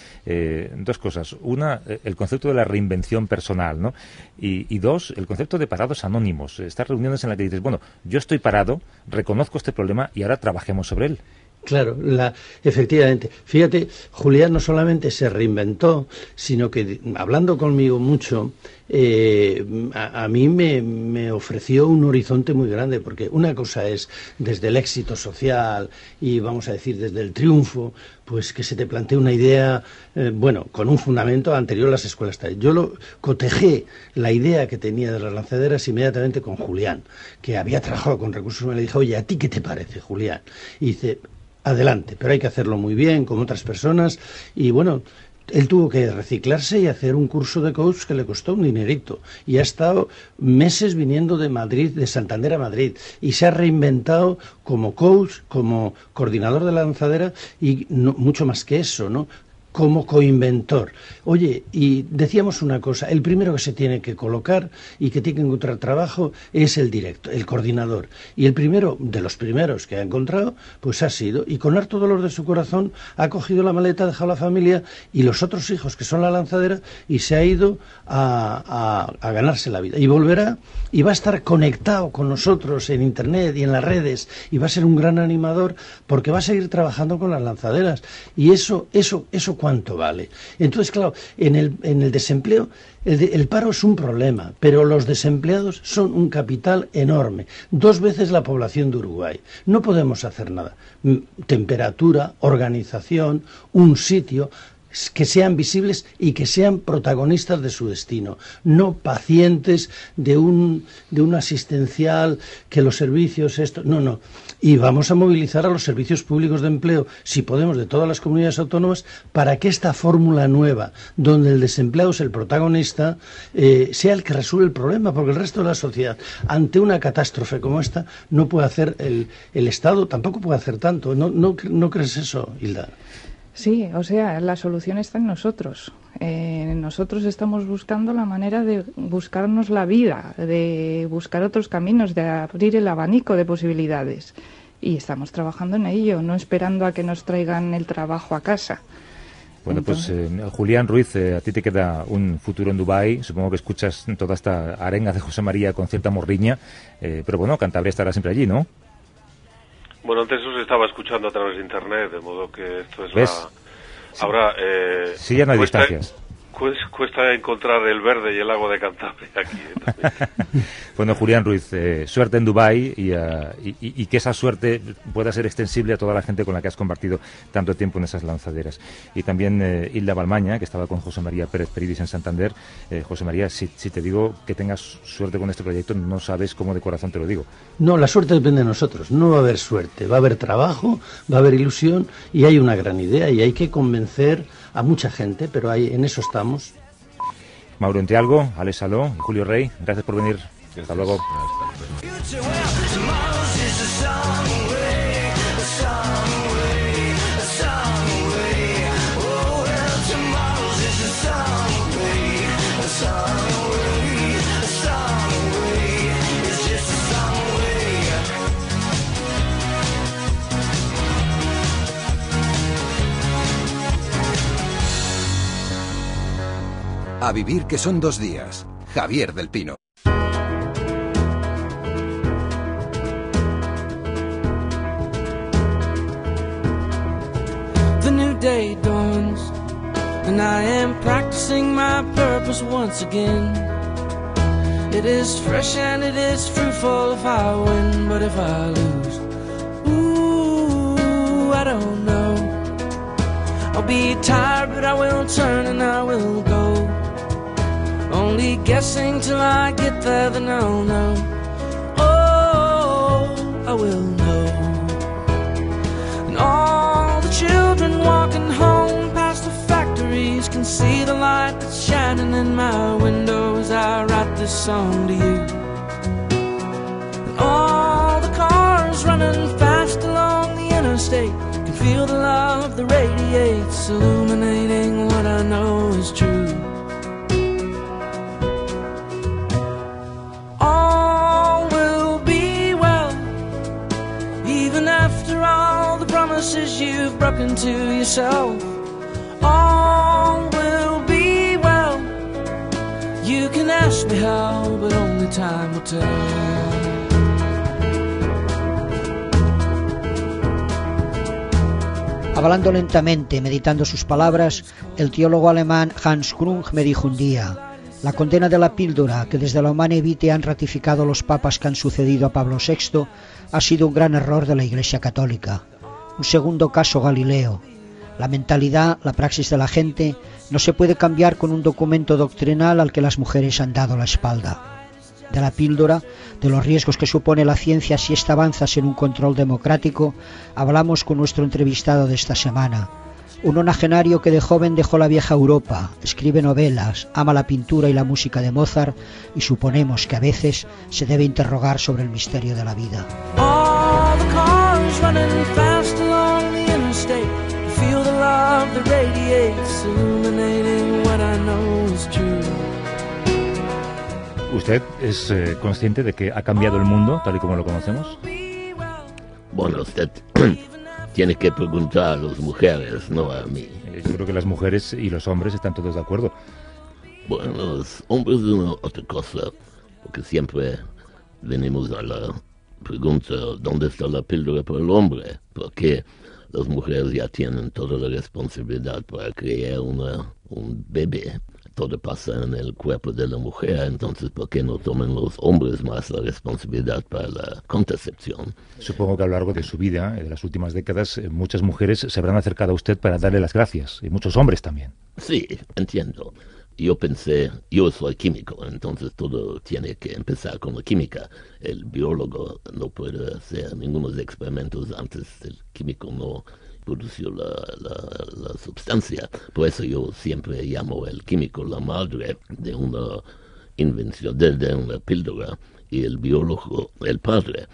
[0.76, 1.36] dos cosas.
[1.42, 3.94] Una, el concepto de la reinvención personal, ¿no?
[4.40, 6.60] Y, dos, el concepto de parados anónimos.
[6.60, 10.38] Estas reuniones en las que dices, bueno, yo estoy parado, reconozco este problema y ahora
[10.38, 11.20] trabajemos sobre él.
[11.64, 13.30] Claro, la, efectivamente.
[13.44, 18.54] Fíjate, Julián no solamente se reinventó, sino que hablando conmigo mucho,
[18.88, 24.08] eh, a, mí me, ofreció un horizonte muy grande, porque una cosa es
[24.40, 25.90] desde el éxito social
[26.22, 27.94] y vamos a decir desde el triunfo,
[28.24, 29.84] pues que se te plantee una idea,
[30.16, 32.40] eh, bueno, con un fundamento anterior a las escuelas.
[32.60, 37.04] Yo lo cotejé la idea que tenía de las lanzaderas inmediatamente con Julián,
[37.42, 38.78] que había trabajado con recursos humanos.
[38.78, 40.42] Le dije, oye, ¿a ti qué te parece, Julián?
[40.80, 41.20] Y dice,
[41.70, 44.20] adelante, pero hay que hacerlo muy bien, con otras personas.
[44.56, 45.02] Y bueno,
[45.52, 49.20] él tuvo que reciclarse y hacer un curso de coach que le costó un dinerito.
[49.46, 52.98] Y ha estado meses viniendo de Madrid, de Santander a Madrid.
[53.22, 58.80] Y se ha reinventado como coach, como coordinador de la lanzadera y mucho más que
[58.80, 59.28] eso, ¿no?
[59.78, 60.92] Como coinventor.
[61.24, 65.36] Oye, y decíamos una cosa, el primero que se tiene que colocar y que tiene
[65.38, 68.10] que encontrar trabajo es el directo, el coordinador.
[68.36, 72.00] Y el primero, de los primeros que ha encontrado, pues ha sido, y con harto
[72.00, 74.82] dolor de su corazón, ha cogido la maleta, ha dejado la familia
[75.14, 79.70] y los otros hijos que son la lanzadera y se ha ido a, a ganarse
[79.70, 80.00] la vida.
[80.00, 80.58] Y volverá
[80.92, 84.66] y va a estar conectado con nosotros en Internet y en las redes y va
[84.66, 85.76] a ser un gran animador
[86.08, 88.02] porque va a seguir trabajando con las lanzaderas.
[88.36, 90.30] Y eso, eso, eso cuánto vale.
[90.60, 92.70] Entonces, claro, en el, en el desempleo,
[93.04, 98.32] el, el, paro es un problema, pero los desempleados son un capital enorme, dos veces
[98.32, 99.42] la población de Uruguay.
[99.66, 100.78] No podemos hacer nada.
[101.48, 104.50] Temperatura, organización, un sitio,
[105.14, 111.22] que sean visibles y que sean protagonistas de su destino, no pacientes de un, de
[111.22, 114.20] un asistencial, que los servicios, esto, no, no.
[114.60, 118.22] Y vamos a movilizar a los servicios públicos de empleo, si podemos, de todas las
[118.22, 123.18] comunidades autónomas, para que esta fórmula nueva, donde el desempleado es el protagonista,
[123.54, 126.18] eh, sea el que resuelve el problema, porque el resto de la sociedad,
[126.48, 131.14] ante una catástrofe como esta, no puede hacer el, el Estado, tampoco puede hacer tanto.
[131.14, 132.90] ¿No, no, no crees eso, Hilda?
[133.58, 135.92] Sí, o sea, la solución está en nosotros.
[136.20, 142.22] Eh, nosotros estamos buscando la manera de buscarnos la vida, de buscar otros caminos, de
[142.22, 144.36] abrir el abanico de posibilidades.
[144.80, 148.82] Y estamos trabajando en ello, no esperando a que nos traigan el trabajo a casa.
[149.66, 153.24] Bueno, pues eh, Julián Ruiz, eh, a ti te queda un futuro en Dubái.
[153.24, 156.60] Supongo que escuchas toda esta arenga de José María con cierta morriña,
[157.00, 158.68] pero bueno, Cantabria estará siempre allí, ¿no?
[160.08, 163.50] Bueno, antes os estaba escuchando a través de internet, de modo que esto es la...
[164.22, 166.16] Ahora, eh, sí, ya no hay distancias
[166.58, 169.58] cuesta encontrar el verde y el lago de Cantabria aquí.
[169.58, 170.62] ¿eh?
[170.98, 174.82] bueno, Julián Ruiz, eh, suerte en Dubái eh, y, que esa suerte
[175.14, 177.20] pueda ser extensible a toda la gente con la que has compartido
[177.52, 178.80] tanto tiempo en esas lanzaderas.
[179.14, 182.54] Y también Hilda Balmaña, que estaba con José María Pérez Peridis en Santander.
[183.08, 186.82] José María, si, te digo que tengas suerte con este proyecto, no sabes cómo de
[186.82, 187.46] corazón te lo digo.
[187.80, 189.12] No, la suerte depende de nosotros.
[189.12, 191.00] No va a haber suerte, va a haber trabajo,
[191.32, 195.10] va a haber ilusión y hay una gran idea y hay que convencer a mucha
[195.10, 196.74] gente, pero ahí, en eso estamos.
[197.80, 200.40] Mauro Entialgo, Alex Saló y Julio Rey, gracias por venir.
[200.80, 201.18] Hasta luego.
[227.20, 228.68] A vivir que son dos días.
[228.94, 229.76] Javier del Pino.
[238.02, 239.42] The new day dawns,
[240.28, 243.52] and I am practicing my purpose once again.
[244.94, 249.20] It is fresh and it is fruitful if I win, but if I lose,
[249.90, 252.36] ooh, I don't know.
[253.74, 257.07] I'll be tired, but I will turn and I will go.
[258.28, 261.14] Only guessing till I get there, then I'll know.
[261.98, 264.46] Oh, I will know.
[266.28, 272.34] And all the children walking home past the factories can see the light that's shining
[272.34, 275.38] in my window as I write this song to you.
[277.28, 281.32] And all the cars running fast along the interstate
[281.66, 286.47] can feel the love that radiates, illuminating what I know is true.
[296.38, 296.78] Promises.
[312.36, 314.64] Hablando lentamente, meditando sus palabras,
[314.98, 319.40] el teólogo alemán Hans Krung me dijo un día, la condena de la píldora que
[319.40, 323.08] desde la humana evite han ratificado los papas que han sucedido a Pablo VI
[323.52, 325.64] ha sido un gran error de la Iglesia Católica.
[326.18, 327.62] Un segundo caso Galileo.
[328.18, 330.16] La mentalidad, la praxis de la gente
[330.50, 334.06] no se puede cambiar con un documento doctrinal al que las mujeres han dado la
[334.06, 334.90] espalda.
[335.32, 336.02] De la píldora,
[336.42, 340.16] de los riesgos que supone la ciencia si esta avanza sin un control democrático,
[340.56, 342.90] hablamos con nuestro entrevistado de esta semana,
[343.44, 347.94] un onagenario que de joven dejó la vieja Europa, escribe novelas, ama la pintura y
[347.94, 348.98] la música de Mozart
[349.36, 353.06] y suponemos que a veces se debe interrogar sobre el misterio de la vida.
[364.54, 368.18] ¿Usted es eh, consciente de que ha cambiado el mundo tal y como lo conocemos?
[369.54, 370.10] Bueno, usted
[371.14, 373.70] tiene que preguntar a las mujeres, no a mí.
[373.86, 376.34] Eh, yo creo que las mujeres y los hombres están todos de acuerdo.
[377.30, 379.52] Bueno, los hombres es una otra cosa,
[380.04, 380.80] porque siempre
[381.42, 382.34] venimos a la
[382.84, 385.40] pregunta, ¿dónde está la píldora para el hombre?
[385.54, 386.04] Porque
[386.58, 391.40] las mujeres ya tienen toda la responsabilidad para crear una, un bebé
[391.78, 395.84] todo pasa en el cuerpo de la mujer, entonces ¿por qué no toman los hombres
[395.84, 398.56] más la responsabilidad para la contracepción?
[398.80, 402.00] Supongo que a lo largo de su vida, de las últimas décadas, eh, muchas mujeres
[402.00, 404.92] se habrán acercado a usted para darle las gracias, y muchos hombres también.
[405.18, 406.34] Sí, entiendo.
[406.80, 411.28] Yo pensé, yo soy químico, entonces todo tiene que empezar con la química.
[411.60, 416.46] El biólogo no puede hacer ningunos experimentos antes, el químico no
[416.86, 419.28] produjo la, la, sustancia.
[419.56, 423.24] Por eso yo siempre llamo el químico la madre de una
[423.78, 425.58] invención, de una píldora,
[425.90, 427.68] y el biólogo el padre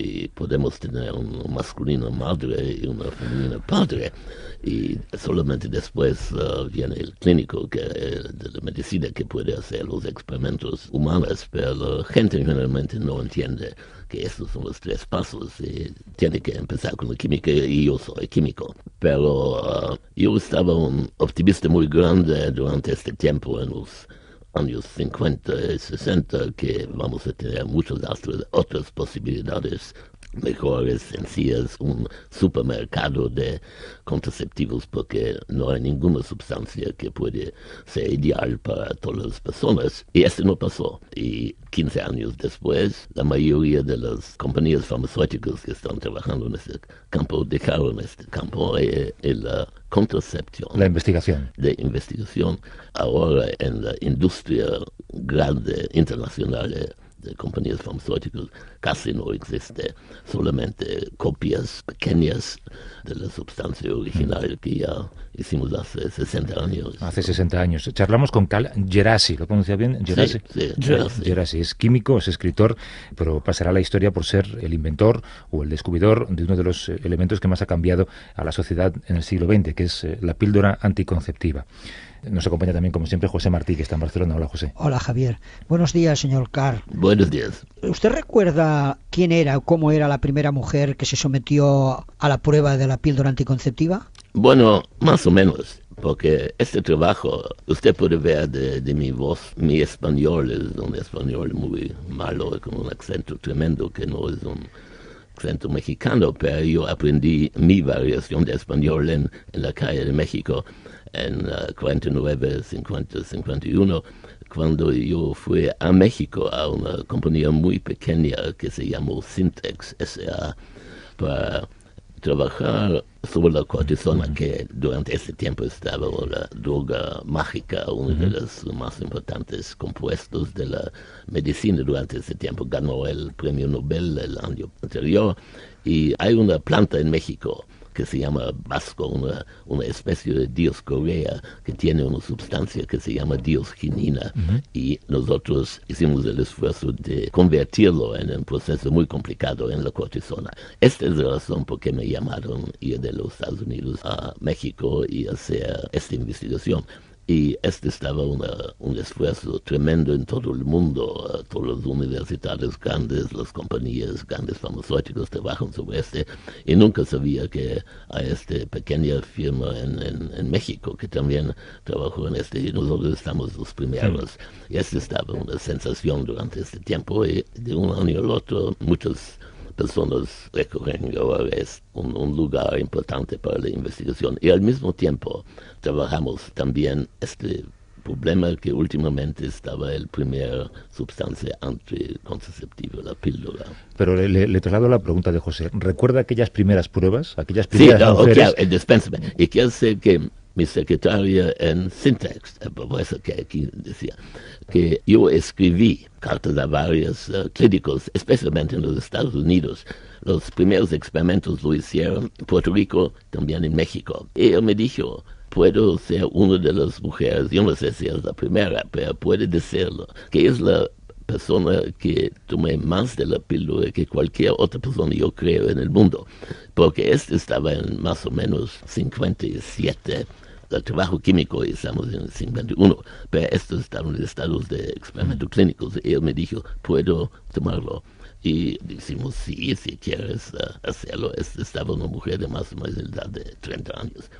[0.00, 4.12] y podemos tener una masculina madre y una femenina padre.
[4.62, 10.04] Y solamente después uh, viene el clínico que de la medicina que puede hacer los
[10.04, 13.74] experimentos humanos pero gente generalmente no entiende
[14.08, 17.98] que estos son los tres pasos y tiene que empezar con la química y yo
[17.98, 18.74] soy químico.
[18.98, 24.06] Pero uh, yo estaba un optimista muy grande durante este tiempo en los
[24.54, 27.98] años 50 y 60 que vamos a tener muchas
[28.50, 29.94] otras posibilidades
[30.32, 33.60] mejores, sencillas, un supermercado de
[34.04, 37.52] contraceptivos porque no hay ninguna sustancia que puede
[37.86, 40.06] ser ideal para todas las personas.
[40.12, 41.00] Y esto no pasó.
[41.14, 46.80] Y 15 años después, la mayoría de las compañías farmacéuticas que están trabajando en este
[47.10, 50.70] campo dejaron este campo y, eh, la contracepción.
[50.74, 51.52] La investigación.
[51.56, 52.58] De investigación.
[52.94, 54.66] Ahora en la industria
[55.08, 58.46] grande internacional eh, de compañías farmacéuticas
[58.80, 62.58] casi no existe, solamente copias pequeñas
[63.04, 66.96] de la sustancia original que ya hicimos hace 60 años.
[67.00, 67.90] Hace 60 años.
[67.92, 70.04] Charlamos con Cal Gerasi, ¿lo pronuncia bien?
[70.04, 70.40] Gerasi.
[70.52, 71.60] Sí, sí, Gerasi.
[71.60, 72.76] Es químico, es escritor,
[73.16, 76.88] pero pasará la historia por ser el inventor o el descubridor de uno de los
[76.88, 80.18] elementos que más ha cambiado a la sociedad en el siglo XX, que es eh,
[80.20, 81.66] la píldora anticonceptiva.
[82.28, 84.36] Nos acompaña también, como siempre, José Martí, que está en Barcelona.
[84.36, 84.72] Hola, José.
[84.76, 85.38] Hola, Javier.
[85.68, 86.82] Buenos días, señor Carr.
[86.92, 87.66] Buenos días.
[87.82, 92.38] ¿Usted recuerda quién era o cómo era la primera mujer que se sometió a la
[92.38, 94.10] prueba de la píldora anticonceptiva?
[94.34, 100.50] Bueno, más o menos, porque este trabajo, usted puede ver de, mi voz, mi español
[100.50, 104.68] es un español muy malo, con un acento tremendo que no es un
[105.38, 110.64] acento mexicano, pero yo aprendí mi variación de español en, en la calle de México
[111.12, 114.02] en 49, 50, 51,
[114.52, 120.56] cuando yo fui a México a una compañía muy pequeña que se llamó Syntex S.A.
[121.16, 121.68] para
[122.20, 128.64] trabajar sobre la cortisona, que durante ese tiempo estaba la droga mágica, uno de los
[128.74, 130.92] más importantes compuestos de la
[131.26, 132.64] medicina durante ese tiempo.
[132.66, 135.36] Ganó el premio Nobel el año anterior
[135.84, 140.82] y hay una planta en México que se llama vasco, una, una especie de dios
[140.82, 144.32] corea que tiene una sustancia que se llama diosginina
[144.72, 150.50] y nosotros hicimos el esfuerzo de convertirlo en un proceso muy complicado en la cortisona.
[150.80, 155.04] Esta es la razón por qué me llamaron ir de los Estados Unidos a México
[155.08, 156.84] y hacer esta investigación.
[157.30, 161.44] Y este estaba un esfuerzo tremendo en todo el mundo.
[161.48, 166.26] Todas las universidades grandes, las compañías grandes farmacéuticas trabajan sobre este.
[166.64, 172.58] Y nunca sabía que hay esta pequeña firma en, México que también trabajó en este.
[172.58, 174.36] Y nosotros estamos los primeros.
[174.68, 177.24] Y este estaba una sensación durante este tiempo.
[177.24, 179.38] Y de un año al otro, muchos
[179.76, 185.44] personas recurren ahora es un, un, lugar importante para la investigación y al mismo tiempo
[185.80, 187.64] trabajamos también este
[188.00, 193.66] problema que últimamente estaba el primer sustancia anticonceptiva, la píldora.
[193.96, 195.70] Pero le, le, traslado la pregunta de José.
[195.72, 197.34] ¿Recuerda aquellas primeras pruebas?
[197.38, 198.48] Aquellas primeras sí, mujeres...
[198.50, 204.14] okay, Y quiero decir que mi secretaria en Syntax, el profesor que aquí decía,
[204.70, 209.86] que yo escribí cartas a varios uh, clínicos, especialmente en los Estados Unidos.
[210.22, 214.28] Los primeros experimentos lo hicieron en Puerto Rico, también en México.
[214.34, 218.24] Y él me dijo, puedo ser una de las mujeres, yo no sé si es
[218.24, 220.88] la primera, pero puede decirlo, que es la
[221.26, 225.90] persona que tomé más de la píldora que cualquier otra persona, yo creo, en el
[225.90, 226.26] mundo.
[226.74, 230.26] Porque este estaba en más o menos 57
[230.70, 232.96] el trabajo químico estamos en 51,
[233.30, 235.98] pero estos estaban en estados de experimento clínicos.
[236.04, 238.04] Y él me dijo, ¿puedo tomarlo?
[238.42, 241.32] Y decimos, sí, si quieres uh, hacerlo.
[241.36, 244.30] Este estaba una mujer de más o menos edad de 30 años.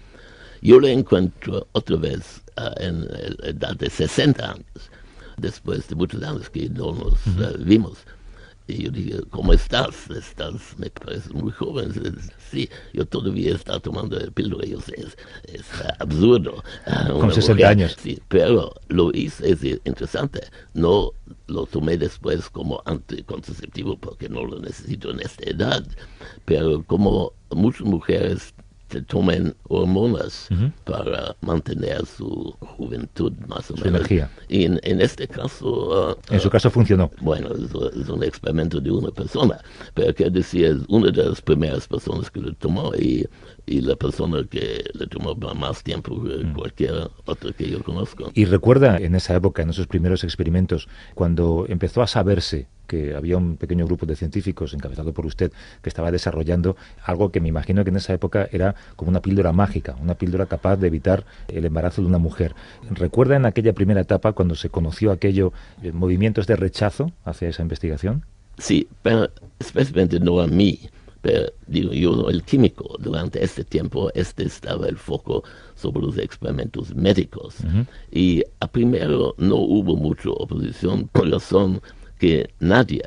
[0.62, 4.90] Yo le encuentro otra vez uh, en la edad de 60 años,
[5.38, 7.98] después de muchos años que no nos uh, vimos.
[8.66, 10.08] Y yo dije, ¿cómo estás?
[10.10, 11.92] Estás, me parece muy joven.
[12.50, 15.64] Sí, yo todavía estaba tomando el píldora, yo sé, es, es
[15.98, 16.62] absurdo.
[17.18, 17.96] Con 60 años.
[18.00, 20.42] Sí, pero lo hice, es interesante.
[20.74, 21.12] No
[21.48, 25.84] lo tomé después como anticonceptivo porque no lo necesito en esta edad,
[26.44, 28.54] pero como muchas mujeres
[29.02, 30.48] tomen hormonas
[30.84, 33.88] para mantener su juventud más o menos.
[33.88, 34.30] energía.
[34.48, 36.16] Y en, este caso...
[36.28, 37.10] Uh, en su caso funcionó.
[37.20, 39.58] Bueno, es, un experimento de una persona,
[39.94, 43.26] pero que decir, es una de las primeras personas que lo tomó y,
[43.66, 46.54] y la persona que le tomó más tiempo que mm.
[46.54, 48.30] cualquier otra que yo conozco.
[48.34, 53.36] Y recuerda en esa época, en esos primeros experimentos, cuando empezó a saberse que había
[53.36, 57.84] un pequeño grupo de científicos encabezado por usted que estaba desarrollando algo que me imagino
[57.84, 61.64] que en esa época era como una píldora mágica, una píldora capaz de evitar el
[61.64, 62.56] embarazo de una mujer.
[62.90, 65.52] ¿Recuerda en aquella primera etapa cuando se conoció aquello,
[65.84, 68.24] eh, movimientos de rechazo hacia esa investigación?
[68.58, 70.80] Sí, pero especialmente no a mí,
[71.22, 75.44] pero digo yo, el químico, durante este tiempo, este estaba el foco
[75.76, 77.58] sobre los experimentos médicos.
[78.10, 81.80] Y a primero no hubo mucha oposición por razón
[82.20, 83.02] que nadie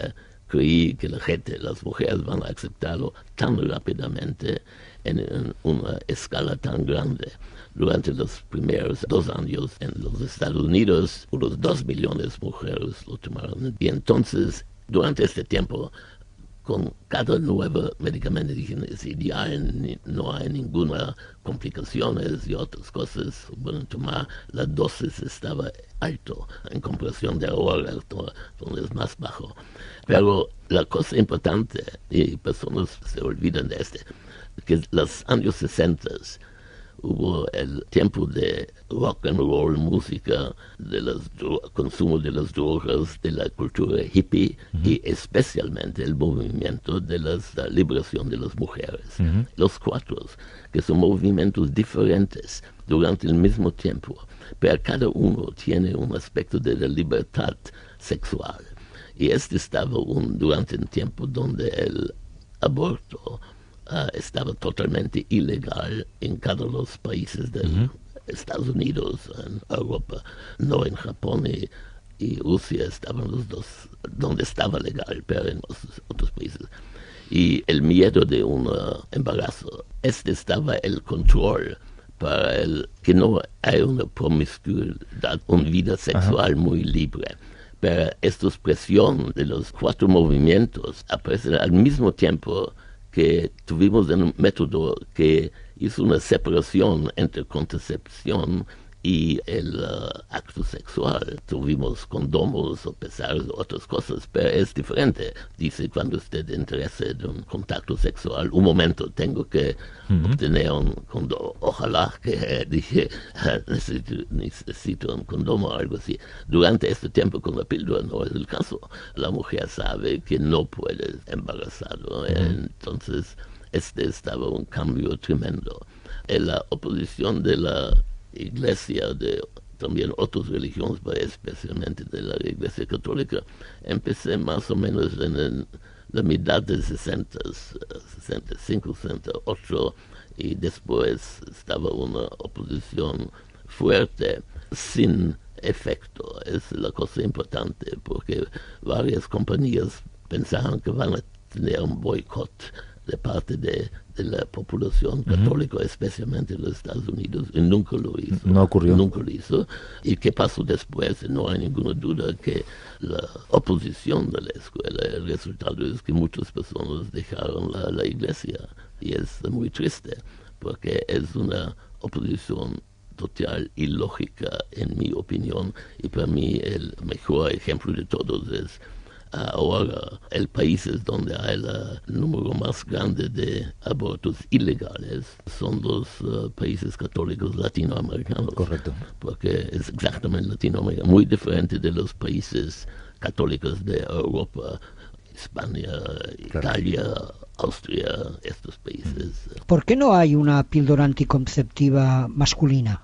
[0.48, 4.62] creía que la gente, las mujeres van a aceptarlo tan rápidamente
[5.04, 7.32] en, una escala tan grande.
[7.76, 13.18] Durante los primeros dos años en los Estados Unidos, unos dos millones de mujeres lo
[13.18, 13.76] tomaron.
[13.80, 15.92] Y entonces, durante este tiempo,
[16.64, 18.54] con cada nuevo medicamento.
[18.98, 19.48] Si ya
[20.06, 27.38] no hay ninguna complicaciones y otras cosas bueno tomar la dosis estaba alto en comparación
[27.38, 27.94] de ahora
[28.60, 29.56] donde es más bajo.
[30.08, 34.00] Pero la cosa importante y personas se olvidan de este
[34.66, 36.10] que los años 60
[37.04, 41.22] hubo el tiempo de rock and roll, música, de los
[41.74, 47.38] consumo de las drogas, de la cultura hippie y especialmente el movimiento de la
[47.70, 49.18] liberación de las mujeres.
[49.58, 50.26] Los cuatro,
[50.72, 54.16] que son movimientos diferentes durante el mismo tiempo,
[54.60, 57.56] pero cada uno tiene un aspecto de la libertad
[57.98, 58.64] sexual.
[59.16, 62.14] Y este estaba un, durante un tiempo donde el
[62.62, 63.40] aborto
[63.92, 67.90] uh, estaba totalmente ilegal en cada uno de los países de uh -huh.
[68.28, 70.24] Estados Unidos, en Europa,
[70.58, 71.70] no en Japón y,
[72.20, 73.66] y, Rusia estaban los dos,
[74.18, 76.66] donde estaba legal, pero en los otros países.
[77.30, 81.78] Y el miedo de un uh, embarazo, este estaba el control
[82.18, 87.36] para el que no hay una promiscuidad, una vida sexual muy libre
[87.84, 92.74] pero esta presión de los cuatro movimientos aparecen al mismo tiempo
[93.14, 98.66] que tuvimos un método que hizo una separación entre contracepción
[99.04, 101.42] y el uh, acto sexual.
[101.46, 105.34] Tuvimos condomos o pesares o otras cosas, pero es diferente.
[105.58, 109.76] Dice, cuando usted interesa en un contacto sexual, un momento tengo que
[110.10, 110.26] uh -huh.
[110.32, 111.54] obtener un condomo.
[111.60, 113.10] Ojalá que dije,
[113.68, 116.18] necesito, necesito, un condomo o algo así.
[116.48, 118.80] Durante este tiempo con la píldora no es el caso.
[119.16, 122.00] La mujer sabe que no puede embarazar.
[122.08, 122.70] Uh -huh.
[122.72, 123.36] Entonces,
[123.74, 125.86] este estaba un cambio tremendo.
[126.28, 127.94] En la oposición de la
[128.36, 129.42] iglesia, de
[129.78, 133.42] también otras religiones, especialmente de la iglesia católica,
[133.84, 135.68] empecé más o menos en
[136.12, 137.40] la mitad de 60,
[138.16, 139.96] 65, 68,
[140.38, 143.30] y después estaba una oposición
[143.66, 144.42] fuerte,
[144.72, 146.40] sin efecto.
[146.46, 148.46] Es la cosa importante, porque
[148.82, 152.52] varias compañías pensaban que van a tener un boicot
[153.06, 158.48] de parte de, la población católica, especialmente en los Estados Unidos, y nunca lo hizo.
[158.48, 158.96] No ocurrió.
[158.96, 159.68] Nunca lo hizo.
[160.04, 161.28] ¿Y qué pasó después?
[161.28, 162.64] No hay ninguna duda que
[163.00, 168.70] la oposición de la escuela, el resultado es que muchas personas dejaron la, la iglesia.
[169.02, 170.16] Y es muy triste,
[170.60, 172.80] porque es una oposición
[173.16, 175.74] total y lógica, en mi opinión.
[175.98, 178.80] Y para mí el mejor ejemplo de todos es
[179.34, 186.22] ahora el país es donde hay el número más grande de abortos ilegales son los
[186.22, 188.54] uh, países católicos latinoamericanos.
[188.56, 188.94] Correcto.
[189.20, 192.88] Porque es exactamente Latinoamérica, muy diferente de los países
[193.20, 194.80] católicos de Europa,
[195.36, 195.92] España,
[196.38, 197.04] Italia,
[197.58, 198.08] Austria,
[198.44, 199.50] estos países.
[199.66, 203.02] ¿Por qué no hay una píldora anticonceptiva masculina?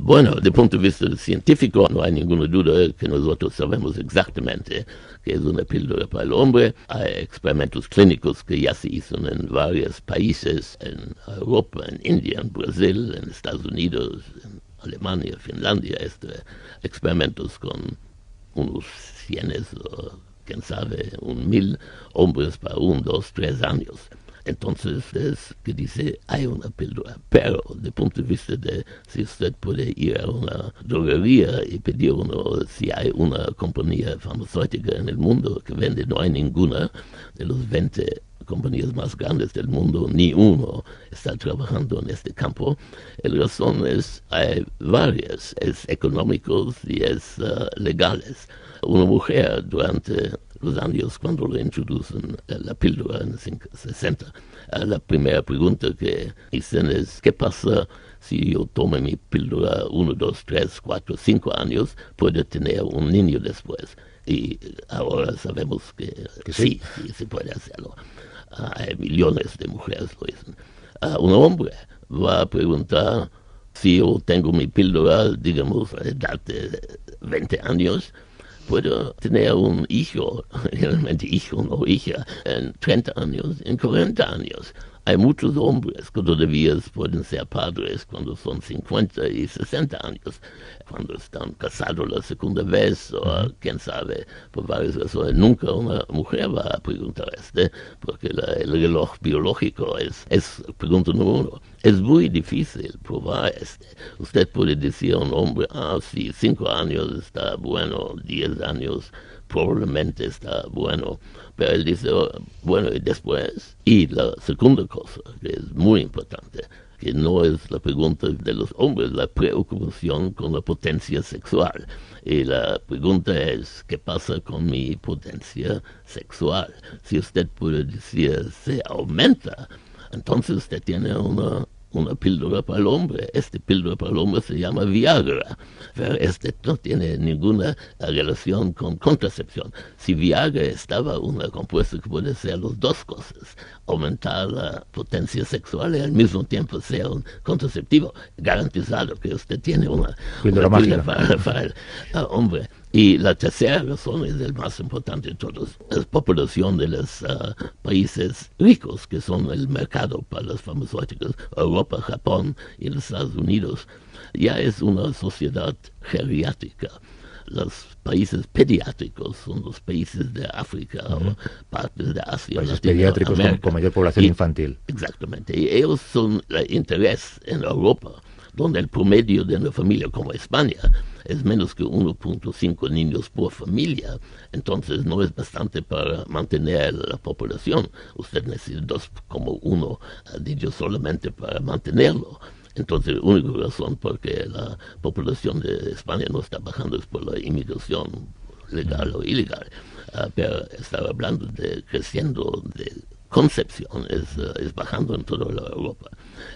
[0.00, 4.86] Bueno, el punto de vista científico no hay ninguna duda que nosotros sabemos exactamente
[5.22, 6.74] que es una píldora para el hombre.
[6.88, 12.50] Hay experimentos clínicos que ya se hicieron en varios países, en Europa, en India, en
[12.52, 16.28] Brasil, en Estados Unidos, en Alemania, Finlandia, este,
[16.82, 17.96] experimentos con
[18.54, 18.84] unos
[19.26, 21.78] cienes o quién sabe, un mil
[22.14, 24.08] hombres para un, dos, tres años.
[24.44, 29.52] Entonces es que dice, hay una píldora, pero de punto de vista de si usted
[29.54, 35.16] puede ir a una droguería y pedir uno, si hay una compañía farmacéutica en el
[35.16, 36.90] mundo que vende, no hay ninguna
[37.34, 42.76] de los 20 compañías más grandes del mundo, ni uno está trabajando en este campo.
[43.22, 48.48] La razón es, hay varias, es económicos y es uh, legales.
[48.82, 50.32] Una mujer durante
[50.62, 54.32] los años cuando le introducen la píldora en 60.
[54.86, 57.88] La primera pregunta que dicen es, ¿qué pasa
[58.20, 61.96] si yo tomo mi píldora 1, 2, 3, 4, 5 años?
[62.16, 63.96] Puede tener un niño después.
[64.24, 64.58] Y
[64.88, 66.14] ahora sabemos que,
[66.46, 67.94] sí, sí, se puede hacerlo.
[68.76, 70.56] hay millones de mujeres lo dicen.
[71.18, 71.72] un hombre
[72.10, 73.30] va a preguntar
[73.74, 78.12] si yo tengo mi píldora, digamos, a edad de 20 años,
[78.72, 84.74] puedo tener un hijo, realmente hijo, no hija, en 30 años, en 40 años.
[85.04, 90.40] Hay muchos hombres que todavía pueden ser padres cuando son 50 y 60 años,
[90.88, 95.34] cuando están casados la segunda vez o quién sabe, por varias razones.
[95.34, 97.62] Nunca una mujer va a preguntar esto,
[97.98, 101.62] porque el reloj biológico es, es pregunta número uno.
[101.82, 103.88] Es muy difícil probar este.
[104.20, 109.10] Usted puede decir a un hombre, ah, sí, cinco años está bueno, diez años
[109.52, 111.20] probablemente está bueno,
[111.56, 112.30] pero él dice, oh,
[112.62, 113.76] bueno, y después.
[113.84, 116.62] Y la segunda cosa, que es muy importante,
[116.98, 121.86] que no es la pregunta de los hombres, la preocupación con la potencia sexual.
[122.24, 126.72] Y la pregunta es, ¿qué pasa con mi potencia sexual?
[127.02, 129.68] Si usted puede decir, se aumenta,
[130.12, 133.28] entonces usted tiene una una píldora para el hombre.
[133.34, 135.58] Este píldora para el hombre se llama Viagra,
[135.94, 139.72] pero este no tiene ninguna relación con contracepción.
[139.96, 145.96] Si Viagra estaba una compuesta que puede ser las dos cosas, aumentar la potencia sexual
[145.96, 151.74] y al mismo tiempo ser un contraceptivo, garantizado que usted tiene una píldora, para, el
[152.30, 152.68] hombre.
[152.92, 157.56] Y la tercera razón es el más importante de todos, la población de los ah,
[157.80, 163.88] países ricos, que son el mercado para las farmacéuticas, Europa, Japón y los Estados Unidos,
[164.34, 166.88] ya es una sociedad geriátrica.
[167.46, 171.34] Los países pediátricos son los países de África o
[171.70, 172.56] partes de Asia.
[172.56, 174.78] Países pediátricos con, mayor población infantil.
[174.86, 175.58] Exactamente.
[175.58, 178.22] Y ellos son el interés en Europa,
[178.52, 180.80] donde el promedio de una familia como España
[181.24, 184.18] es menos que 1.5 niños por familia,
[184.52, 187.88] entonces no es bastante para mantener la población.
[188.16, 189.98] Usted necesita 2,1
[190.44, 192.40] niños solamente para mantenerlo.
[192.74, 197.24] Entonces, la única razón por que la población de España no está bajando es por
[197.24, 198.28] la inmigración
[198.70, 199.68] legal o ilegal.
[200.14, 202.92] Ah, pero estaba hablando de creciendo de
[203.28, 206.10] concepción es, eh, es bajando en toda la Europa.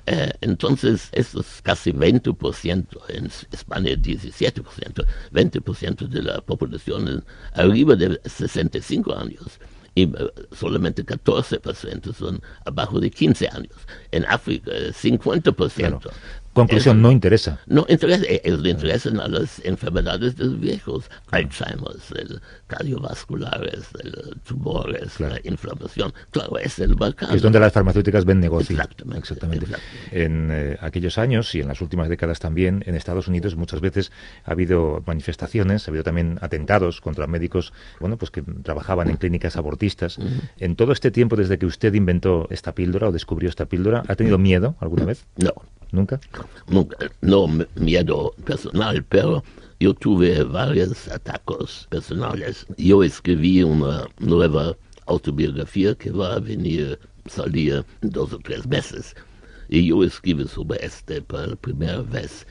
[0.06, 7.24] Eh, entonces, eso es casi 20%, en España 17%, 20% de la población
[7.54, 9.58] arriba de 65 años
[9.96, 13.74] y eh, solamente 14% son abajo de 15 años.
[14.12, 16.10] En África, 50%.
[16.56, 17.60] Conclusión, no interesa.
[17.66, 24.40] No interesa, eh, le interesan a las enfermedades de los viejos, Alzheimer, el cardiovasculares, el
[24.42, 26.14] tumores, la inflamación.
[26.30, 27.34] Claro, es el mercado.
[27.34, 28.74] Es donde las farmacéuticas ven negocio.
[29.14, 29.66] Exactamente.
[30.12, 34.10] En eh, aquellos años y en las últimas décadas también, en Estados Unidos muchas veces
[34.44, 39.58] ha habido manifestaciones, ha habido también atentados contra médicos, bueno, pues que trabajaban en clínicas
[39.58, 40.18] abortistas.
[40.58, 44.16] En todo este tiempo, desde que usted inventó esta píldora o descubrió esta píldora, ¿ha
[44.16, 45.26] tenido miedo alguna vez?
[45.36, 45.52] No.
[45.92, 46.20] ¿Nunca?
[46.68, 46.96] Nunca.
[47.20, 49.42] No miedo personal, pero
[49.80, 52.66] yo tuve varios ataques personales.
[52.76, 54.76] Yo escribí una nueva
[55.06, 59.14] autobiografía que va a venir, salir dos o tres meses.
[59.68, 62.46] Y yo escribo sobre este por primera vez,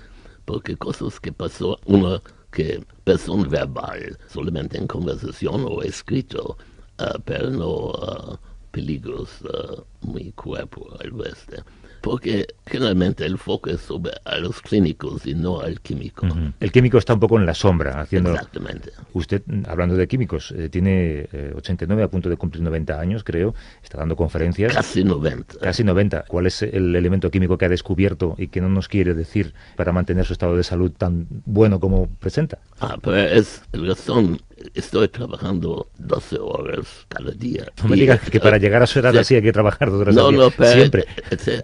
[0.46, 2.22] porque cosas que pasó, una
[2.52, 6.58] que persona verbal, solamente en conversación o escrito,
[7.00, 8.38] uh, pero no uh,
[8.72, 11.64] peligros uh, muy cuerpo, algo este
[12.06, 16.28] porque generalmente el foco es sobre a los clínicos y no al químico.
[16.60, 18.32] El químico está un poco en la sombra haciendo...
[18.32, 18.92] Exactamente.
[19.14, 23.56] Usted, hablando de químicos, eh, tiene 89 eh, a punto de cumplir 90 años, creo,
[23.82, 24.72] está dando conferencias.
[24.72, 25.58] Casi 90.
[25.58, 26.26] Casi 90.
[26.28, 29.92] ¿Cuál es el elemento químico que ha descubierto y que no nos quiere decir para
[29.92, 32.60] mantener su estado de salud tan bueno como presenta?
[32.82, 34.40] Ah, pero es el razón
[34.74, 37.66] estoy trabajando 12 horas cada día.
[37.84, 40.16] No me digas que para llegar a su edad así hay que trabajar 12 horas
[40.16, 41.06] no, No, pero siempre.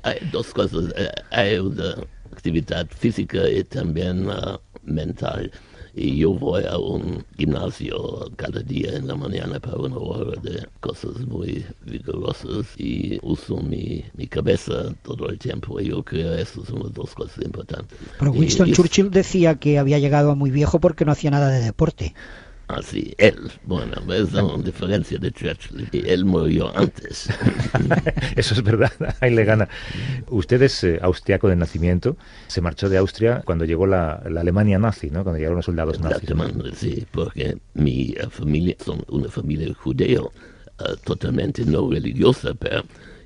[0.04, 0.94] Hay dos cosas.
[0.96, 1.96] Eh, hay una
[2.32, 5.52] actividad física y también uh, mental.
[5.94, 10.66] Y yo voy a un gimnasio cada día en la mañana para una hora de
[10.80, 15.82] cosas muy vigorosas y uso mi, mi cabeza todo el tiempo.
[15.82, 17.98] Y yo creo que esas son las dos cosas importantes.
[18.18, 21.62] Pero Winston Churchill decía que había llegado a muy viejo porque no hacía nada de
[21.62, 22.14] deporte.
[22.76, 25.90] Así, él, bueno, es una diferencia de Churchill.
[25.92, 27.30] Y él murió antes.
[28.36, 29.68] Eso es verdad, ahí le gana.
[30.30, 32.18] Usted es eh, austriaco de nacimiento,
[32.48, 35.24] se marchó de Austria cuando llegó la, Alemania nazi, ¿no?
[35.24, 36.30] Cuando llegaron los soldados nazis.
[36.76, 40.32] sí, porque mi uh, familia son una familia judeo,
[40.80, 42.84] uh, totalmente no religiosa, pero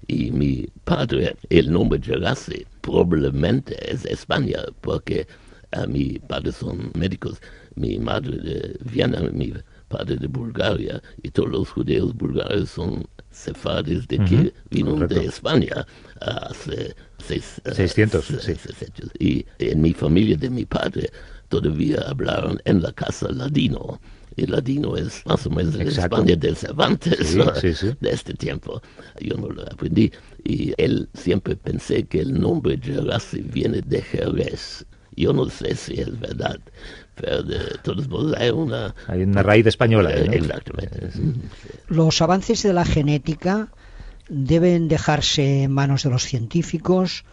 [0.07, 5.27] y mi padre, el nombre Gerasi, probablemente es España, porque
[5.75, 7.39] uh, mi padre son médicos
[7.75, 9.53] mi madre de Viena, mi
[9.87, 15.85] padre de Bulgaria, y todos los judíos bulgares son sefardis de que vino de España
[16.21, 18.25] hace seis, 600.
[18.25, 18.53] sí.
[19.19, 21.09] Y en mi familia de mi padre
[21.49, 23.99] todavía hablaron en la casa ladino.
[24.37, 28.81] Y ladino es más o menos en España de Cervantes, de este tiempo.
[29.21, 30.11] Yo no lo aprendí.
[30.43, 34.85] Y él siempre pensé que el nombre Gerasi viene de Jerez.
[35.15, 36.59] Yo no sé si es verdad,
[37.15, 38.93] pero de todos modos hay una...
[39.07, 40.09] Hay una raíz española.
[40.09, 40.33] ¿no?
[40.33, 41.09] Exactamente.
[41.87, 43.69] Los avances de la genética
[44.29, 47.25] deben dejarse en manos de los científicos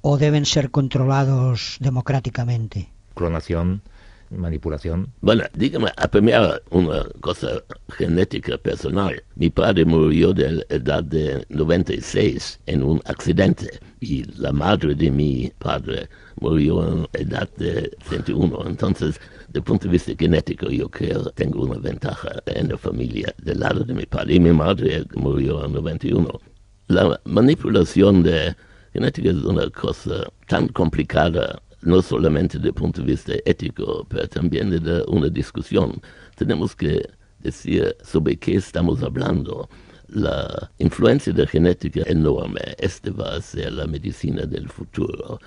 [0.00, 2.88] o deben ser controlados democráticamente.
[3.14, 3.82] Clonación
[4.30, 5.12] manipulación.
[5.20, 9.22] Bueno, dígame, a primera una cosa genética personal.
[9.36, 15.10] Mi padre murió de la edad de 96 en un accidente y la madre de
[15.10, 16.08] mi padre
[16.40, 18.66] murió en la edad de 101.
[18.66, 22.78] Entonces, desde el punto de vista genético, yo creo que tengo una ventaja en la
[22.78, 24.34] familia del lado de mi padre.
[24.34, 26.40] Y mi madre murió en 91.
[26.88, 28.54] La manipulación de
[28.92, 34.70] genética es una cosa tan complicada no solamente el punto de vista ético, pero también
[34.70, 36.00] de una discusión.
[36.36, 37.08] Tenemos que
[37.40, 39.68] decir sobre qué estamos hablando.
[40.08, 42.60] La influencia de genética enorme.
[42.78, 45.38] Este va a ser la medicina del futuro,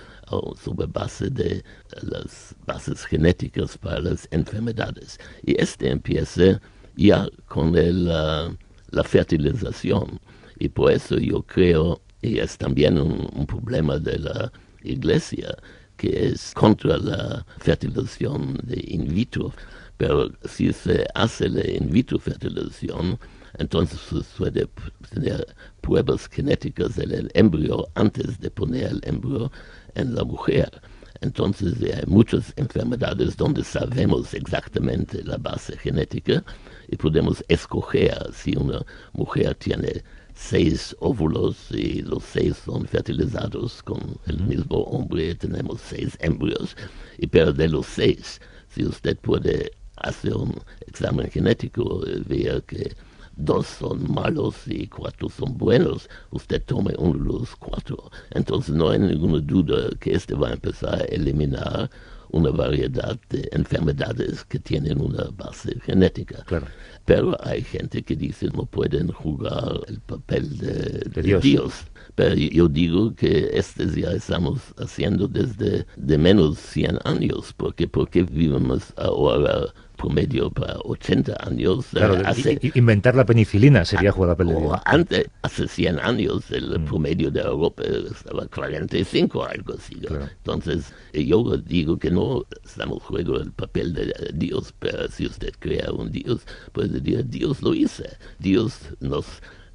[0.63, 1.63] sobre base de
[2.01, 5.19] las bases genéticas para las enfermedades.
[5.45, 6.61] Y este empieza
[6.95, 10.19] ya con la fertilización.
[10.57, 15.57] Y por eso yo creo, y es también un problema de la iglesia,
[16.03, 19.53] que es contra la fertilización de in vitro,
[19.95, 23.17] pero si se hace la in vitro fertilización,
[23.57, 24.67] entonces se puede
[25.13, 25.47] tener
[25.79, 29.49] pruebas genéticas del embrión antes de poner el embrión
[29.95, 30.69] en la mujer.
[31.21, 36.43] Entonces hay muchas enfermedades donde sabemos exactamente la base genética
[36.89, 38.81] y podemos escoger si una
[39.13, 40.03] mujer tiene
[40.35, 46.75] seis óvulos y los seis son fertilizados con el mismo hombre, tenemos seis embrios,
[47.17, 50.53] y pero de los seis, si usted puede hacer un
[50.87, 52.95] examen genético, ver que
[53.35, 58.11] dos son malos y cuatro son buenos, usted tome uno de los cuatro.
[58.31, 61.89] Entonces no hay ninguna duda que este va a empezar a eliminar
[62.33, 66.43] una variedad de enfermedades que tienen una base genética.
[66.45, 66.67] Claro.
[67.05, 71.73] Pero hay gente que dice no pueden jugar el papel de, Dios.
[72.15, 78.23] Pero yo digo que este ya estamos haciendo desde de menos 100 años, porque porque
[78.23, 79.73] vivimos ahora
[80.03, 81.87] promedio para 80 años.
[81.91, 82.17] Claro,
[82.73, 84.81] inventar la penicilina sería jugar la penicilina.
[84.85, 86.85] Antes, hace 100 años, el mm.
[86.85, 89.95] promedio de Europa estaba 45, algo así.
[90.37, 95.89] Entonces, yo digo que no estamos jugando el papel de Dios, pero si usted crea
[95.93, 96.41] un Dios,
[96.73, 98.03] puede decir, Dios lo hizo.
[98.39, 99.25] Dios nos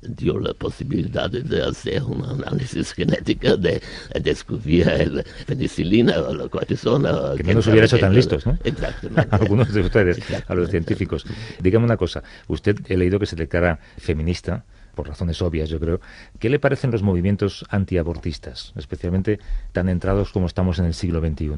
[0.03, 3.83] dio la posibilidad de hacer un análisis genético, de,
[4.21, 7.35] descubrir la penicilina o la cortisona.
[7.37, 8.59] Que no nos hubiera hecho tan listos, ¿no?
[8.65, 9.29] Exactamente.
[9.37, 11.25] Algunos de ustedes, a los científicos.
[11.61, 16.01] Dígame una cosa, usted he leído que se declara feminista, por razones obvias, yo creo.
[16.41, 19.39] ¿Qué le parecen los movimientos antiabortistas, especialmente
[19.73, 21.53] tan entrados como estamos en el siglo XXI?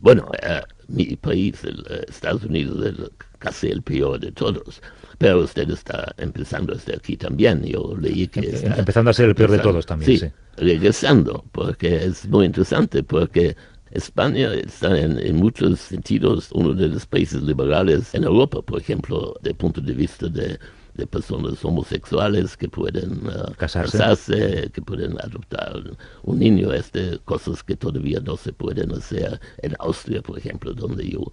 [0.00, 4.80] Bueno, eh, mi país, eh, Estados Unidos, casi el peor de todos.
[5.18, 7.64] Pero usted está empezando desde aquí también.
[7.64, 10.18] Yo leí que está empezando a ser el peor de todos también.
[10.18, 10.26] Sí,
[10.56, 13.56] regresando, porque es muy interesante, porque
[13.90, 19.34] España está en, en, muchos sentidos uno de los países liberales en Europa, por ejemplo,
[19.40, 20.58] desde el punto de vista de,
[20.94, 24.70] de personas homosexuales que pueden uh, casarse.
[24.72, 25.82] que pueden adoptar
[26.22, 31.08] un niño, este, cosas que todavía no se pueden hacer en Austria, por ejemplo, donde
[31.08, 31.32] yo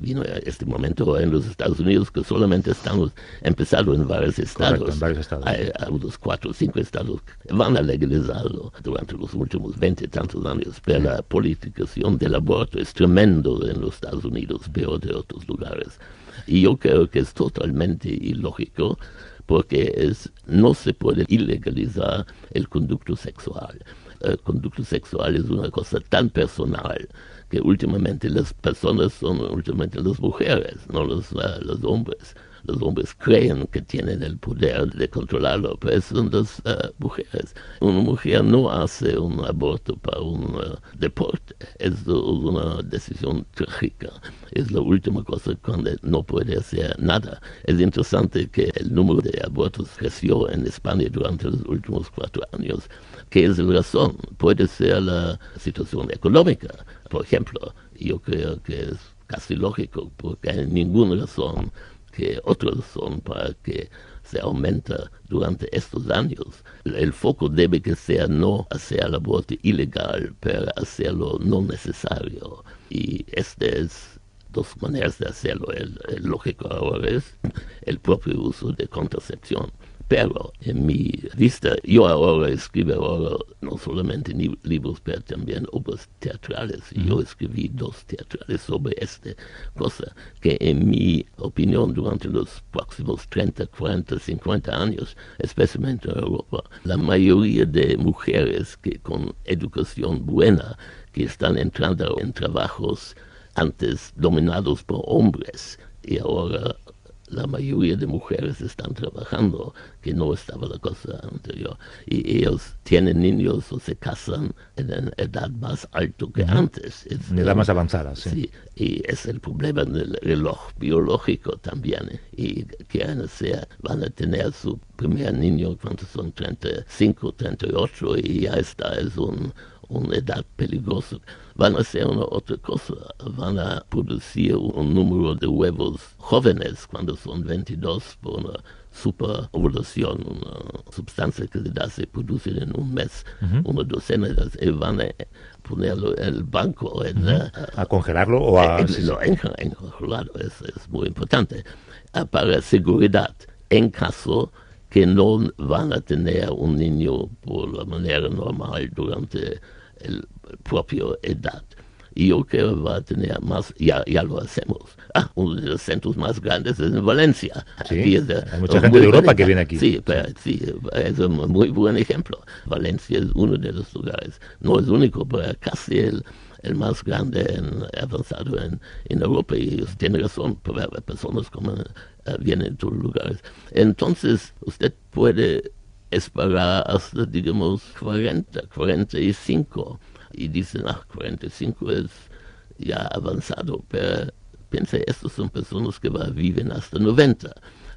[0.00, 3.12] vino este momento en los Estados Unidos que solamente estamos
[3.42, 4.94] empezando en varios estados.
[4.94, 5.46] en varios estados.
[5.46, 10.44] Hay, unos cuatro o cinco estados que van a legalizarlo durante los últimos veinte tantos
[10.46, 10.80] años.
[10.84, 15.98] Pero la politización del aborto es tremendo en los Estados Unidos, peor de otros lugares.
[16.46, 18.98] Y yo creo que es totalmente ilógico
[19.46, 23.84] porque es, no se puede ilegalizar el conducto sexual.
[24.20, 27.08] El conducto sexual es una cosa tan personal
[27.50, 32.34] que últimamente las personas son últimamente las mujeres, no los, los hombres.
[32.64, 37.54] Los hombres creen que tienen el poder de controlarlo, pero son las uh, mujeres.
[37.80, 44.10] Una mujer no hace un aborto para un uh, deporte, es una decisión trágica.
[44.52, 47.40] Es la última cosa cuando no puede hacer nada.
[47.64, 52.90] Es interesante que el número de abortos creció en España durante los últimos cuatro años.
[53.30, 54.16] ¿Qué es la razón?
[54.36, 56.68] Puede ser la situación económica
[57.10, 61.70] por ejemplo, yo creo que es casi lógico, porque hay ninguna razón
[62.12, 63.90] que otra razón para que
[64.22, 66.46] se aumenta durante estos años.
[66.84, 72.64] El foco debe que ser no hacer el aborto ilegal, pero hacerlo no necesario.
[72.90, 74.20] Y este es
[74.52, 75.66] dos maneras de hacerlo.
[75.72, 77.36] el lógico ahora es
[77.82, 79.70] el propio uso de contracepción.
[80.10, 84.34] Pero en mi vista, yo ahora escribo ahora no solamente
[84.64, 86.82] libros, pero también obras teatrales.
[87.06, 89.30] Yo escribí dos teatrales sobre esta
[89.78, 96.64] cosa, que en mi opinión durante los próximos 30, 40, 50 años, especialmente en Europa,
[96.82, 100.76] la mayoría de mujeres que con educación buena,
[101.12, 103.14] que están entrando en trabajos
[103.54, 106.74] antes dominados por hombres, y ahora
[107.30, 111.78] la mayoría de mujeres están trabajando, que no estaba la cosa anterior.
[112.06, 117.06] Y ellos tienen niños o se casan en edad más alta que antes.
[117.06, 118.30] en edad más avanzada, sí.
[118.30, 118.50] sí.
[118.74, 122.20] Y es el problema del reloj biológico también.
[122.32, 128.54] Y quieren ser, van a tener su primer niño cuando son 35, 38 y ya
[128.54, 129.52] está, es un,
[129.88, 131.16] una edad peligrosa
[131.60, 132.94] van a hacer una otra cosa,
[133.36, 138.58] van a producir un número de huevos jóvenes cuando son 22 por una
[138.90, 140.54] superovulación, una
[140.90, 143.26] sustancia que se produce en un mes,
[143.64, 145.08] una docena de y van a
[145.62, 147.04] ponerlo en el banco.
[147.04, 148.80] En, ¿A congelarlo o a...?
[148.80, 151.62] En, en, congelarlo, es, es muy importante.
[152.14, 153.36] Ah, para seguridad,
[153.68, 154.50] en caso
[154.88, 159.60] que no van a tener un niño por la manera normal durante
[160.00, 160.26] el
[160.62, 161.64] propio edad.
[162.14, 164.96] Y yo creo que va a tener más, ya, ya lo hacemos.
[165.14, 167.64] Ah, uno de los centros más grandes es en Valencia.
[167.88, 169.78] Sí, hay mucha gente de Europa que viene aquí.
[169.78, 170.02] Sí,
[170.42, 170.60] sí,
[170.92, 172.40] es un muy buen ejemplo.
[172.66, 176.24] Valencia es uno de los lugares, no es único, pero casi el,
[176.62, 180.56] el más grande en, avanzado en, en Europa y ellos tienen razón,
[181.04, 181.84] personas como uh,
[182.40, 183.42] vienen de todos lugares.
[183.70, 185.72] Entonces, usted puede
[186.10, 190.00] esperar hasta, digamos, 40, 45
[190.32, 192.10] y dicen, ah, 45 es
[192.78, 194.32] ya avanzado, pero
[194.70, 197.52] piensa, estos son personas que viven hasta 90.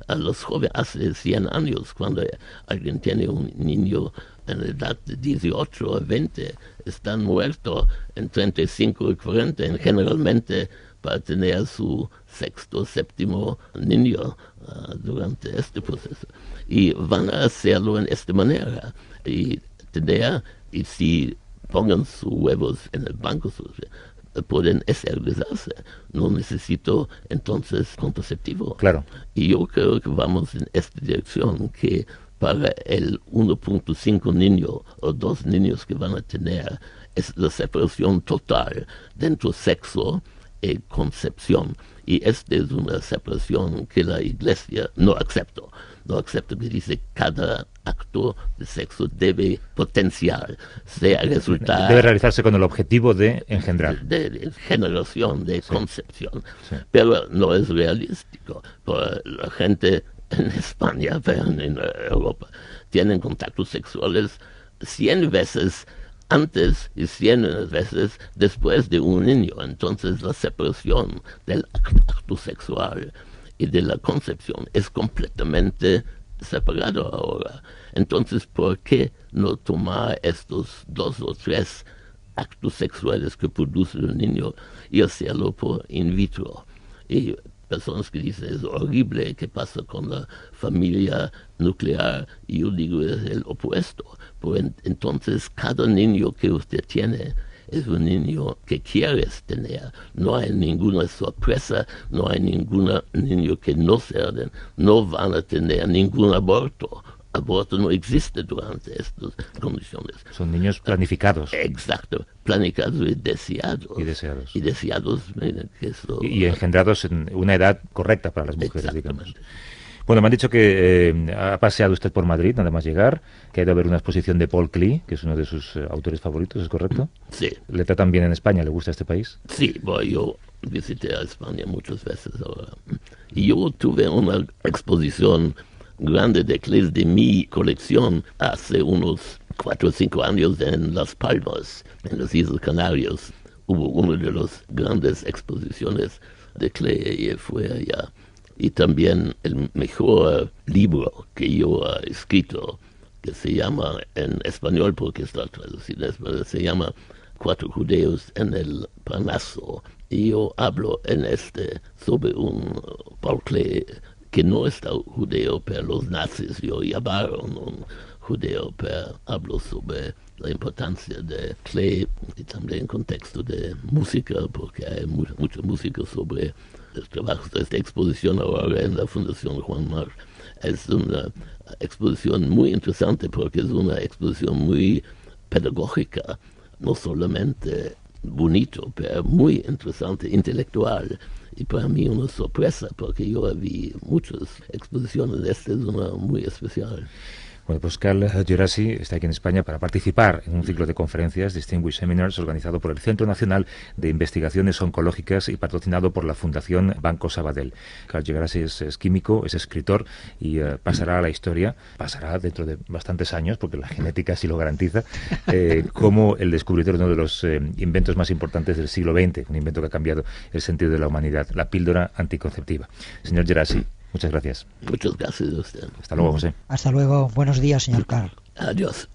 [0.08, 2.22] a los jóvenes hace 100 años, cuando
[2.68, 4.12] alguien tiene un niño
[4.48, 6.56] en edad de 18 a 20,
[6.86, 10.70] están muertos en 35 y 40, generalmente
[11.02, 14.36] para tener su sexto, séptimo niño
[14.68, 16.28] uh, durante este proceso.
[16.68, 18.94] Y van a hacerlo en esta manera.
[19.26, 19.60] Y
[19.92, 21.38] tener, y si
[21.74, 23.52] pongan sus huevos en el banco,
[24.48, 25.74] pueden esterilizarse.
[26.12, 28.76] No necesito entonces contraceptivo.
[28.78, 29.04] Claro.
[29.34, 32.06] Y yo creo que vamos en esta dirección, que
[32.38, 36.80] para el 1.5 niño o dos niños que van a tener
[37.16, 40.22] es la separación total dentro sexo
[40.62, 41.76] y concepción.
[42.06, 45.64] Y esta es una separación que la iglesia no acepta.
[46.06, 51.90] No dice cada acto de sexo debe potenciar, sea resultar...
[51.90, 54.02] Debe realizarse con el objetivo de engendrar.
[54.02, 56.44] De, generación, de concepción.
[56.92, 58.62] Pero no es realístico.
[58.86, 61.80] la gente en España, en
[62.10, 62.48] Europa,
[62.90, 64.40] tienen contactos sexuales
[64.82, 65.88] 100 veces
[66.30, 69.54] antes y 100 veces después de un niño.
[69.62, 73.14] Entonces la separación del acto sexual
[73.58, 76.04] y de la concepción es completamente
[76.42, 77.64] separado ahora.
[77.94, 81.86] Entonces, ¿por qué no tomar estos dos o tres
[82.36, 84.54] actos sexuales que produce el niño
[84.90, 86.66] y hacerlo por in vitro?
[87.08, 87.36] Y
[87.68, 92.28] personas que dicen es horrible, ¿qué pasa con la familia nuclear?
[92.48, 94.06] Y yo digo es el opuesto.
[94.40, 97.34] Pues entonces cada niño que usted tiene
[97.74, 99.92] es un niño que quieres tener.
[100.14, 105.88] No hay ninguna sorpresa, no hay ningún niño que no den, no van a tener
[105.88, 107.04] ningún aborto.
[107.36, 110.18] Aborto no existe durante estas condiciones.
[110.32, 111.52] Son niños planificados.
[111.52, 113.98] Exacto, planificados y deseados.
[113.98, 114.56] Y deseados.
[114.56, 115.24] Y deseados.
[116.22, 119.34] y, engendrados en una edad correcta para las mujeres, digamos.
[120.06, 123.22] Bueno, me han dicho que eh, ha paseado usted por Madrid, nada más llegar,
[123.54, 125.78] que ha ido a ver una exposición de Paul Klee, que es uno de sus
[125.78, 127.08] eh, autores favoritos, ¿es correcto?
[127.30, 127.50] Sí.
[127.70, 128.64] ¿Le tratan bien en España?
[128.64, 129.40] ¿Le gusta este país?
[129.48, 132.74] Sí, bueno, yo visité a España muchas veces ahora.
[133.34, 135.56] Y yo tuve una exposición
[136.00, 141.86] grande de Klee de mi colección hace unos cuatro o cinco años en Las Palmas,
[142.04, 143.32] en las Islas Canarias.
[143.68, 146.20] Hubo una de las grandes exposiciones
[146.56, 148.12] de Klee y fue allá
[148.58, 152.80] y también el mejor libro que yo he escrito,
[153.22, 156.94] que se llama en español, porque está traducido en español, se llama
[157.38, 159.84] Cuatro Judeos en el Parnaso.
[160.10, 162.82] Y yo hablo en este sobre un
[163.22, 163.86] Barclay
[164.32, 167.86] que no está judeo, pero los nazis yo llamaron un
[168.20, 174.86] judeo, pero hablo sobre la importancia de Clay y también en contexto de música, porque
[174.86, 176.54] hay mucha música sobre
[177.10, 180.08] trabajos de esta exposición ahora en la Fundación Juan Mar.
[180.62, 181.32] Es una
[181.80, 185.04] exposición muy interesante porque es una exposición muy
[185.50, 186.40] pedagógica,
[186.80, 191.20] no solamente bonito, pero muy interesante, intelectual.
[191.56, 197.08] Y para mí una sorpresa porque yo vi muchas exposiciones, esta es una muy especial.
[197.66, 201.54] Bueno, pues Carl Gerasi está aquí en España para participar en un ciclo de conferencias,
[201.54, 206.94] Distinguished Seminars, organizado por el Centro Nacional de Investigaciones Oncológicas y patrocinado por la Fundación
[207.00, 207.74] Banco Sabadell.
[208.08, 210.06] Carl Gerasi es, químico, es escritor
[210.42, 214.46] y eh, pasará a la historia, pasará dentro de bastantes años, porque la genética sí
[214.48, 215.06] lo garantiza,
[215.48, 219.50] eh, como el descubridor de uno de los eh, inventos más importantes del siglo XX,
[219.50, 222.90] un invento que ha cambiado el sentido de la humanidad, la píldora anticonceptiva.
[223.24, 224.68] Señor Gerasi, Muchas gracias.
[224.82, 225.88] Muchas gracias a usted.
[226.00, 226.54] Hasta luego, José.
[226.68, 227.30] Hasta luego.
[227.30, 228.32] Buenos días, señor Carl.
[228.56, 229.10] Adiós.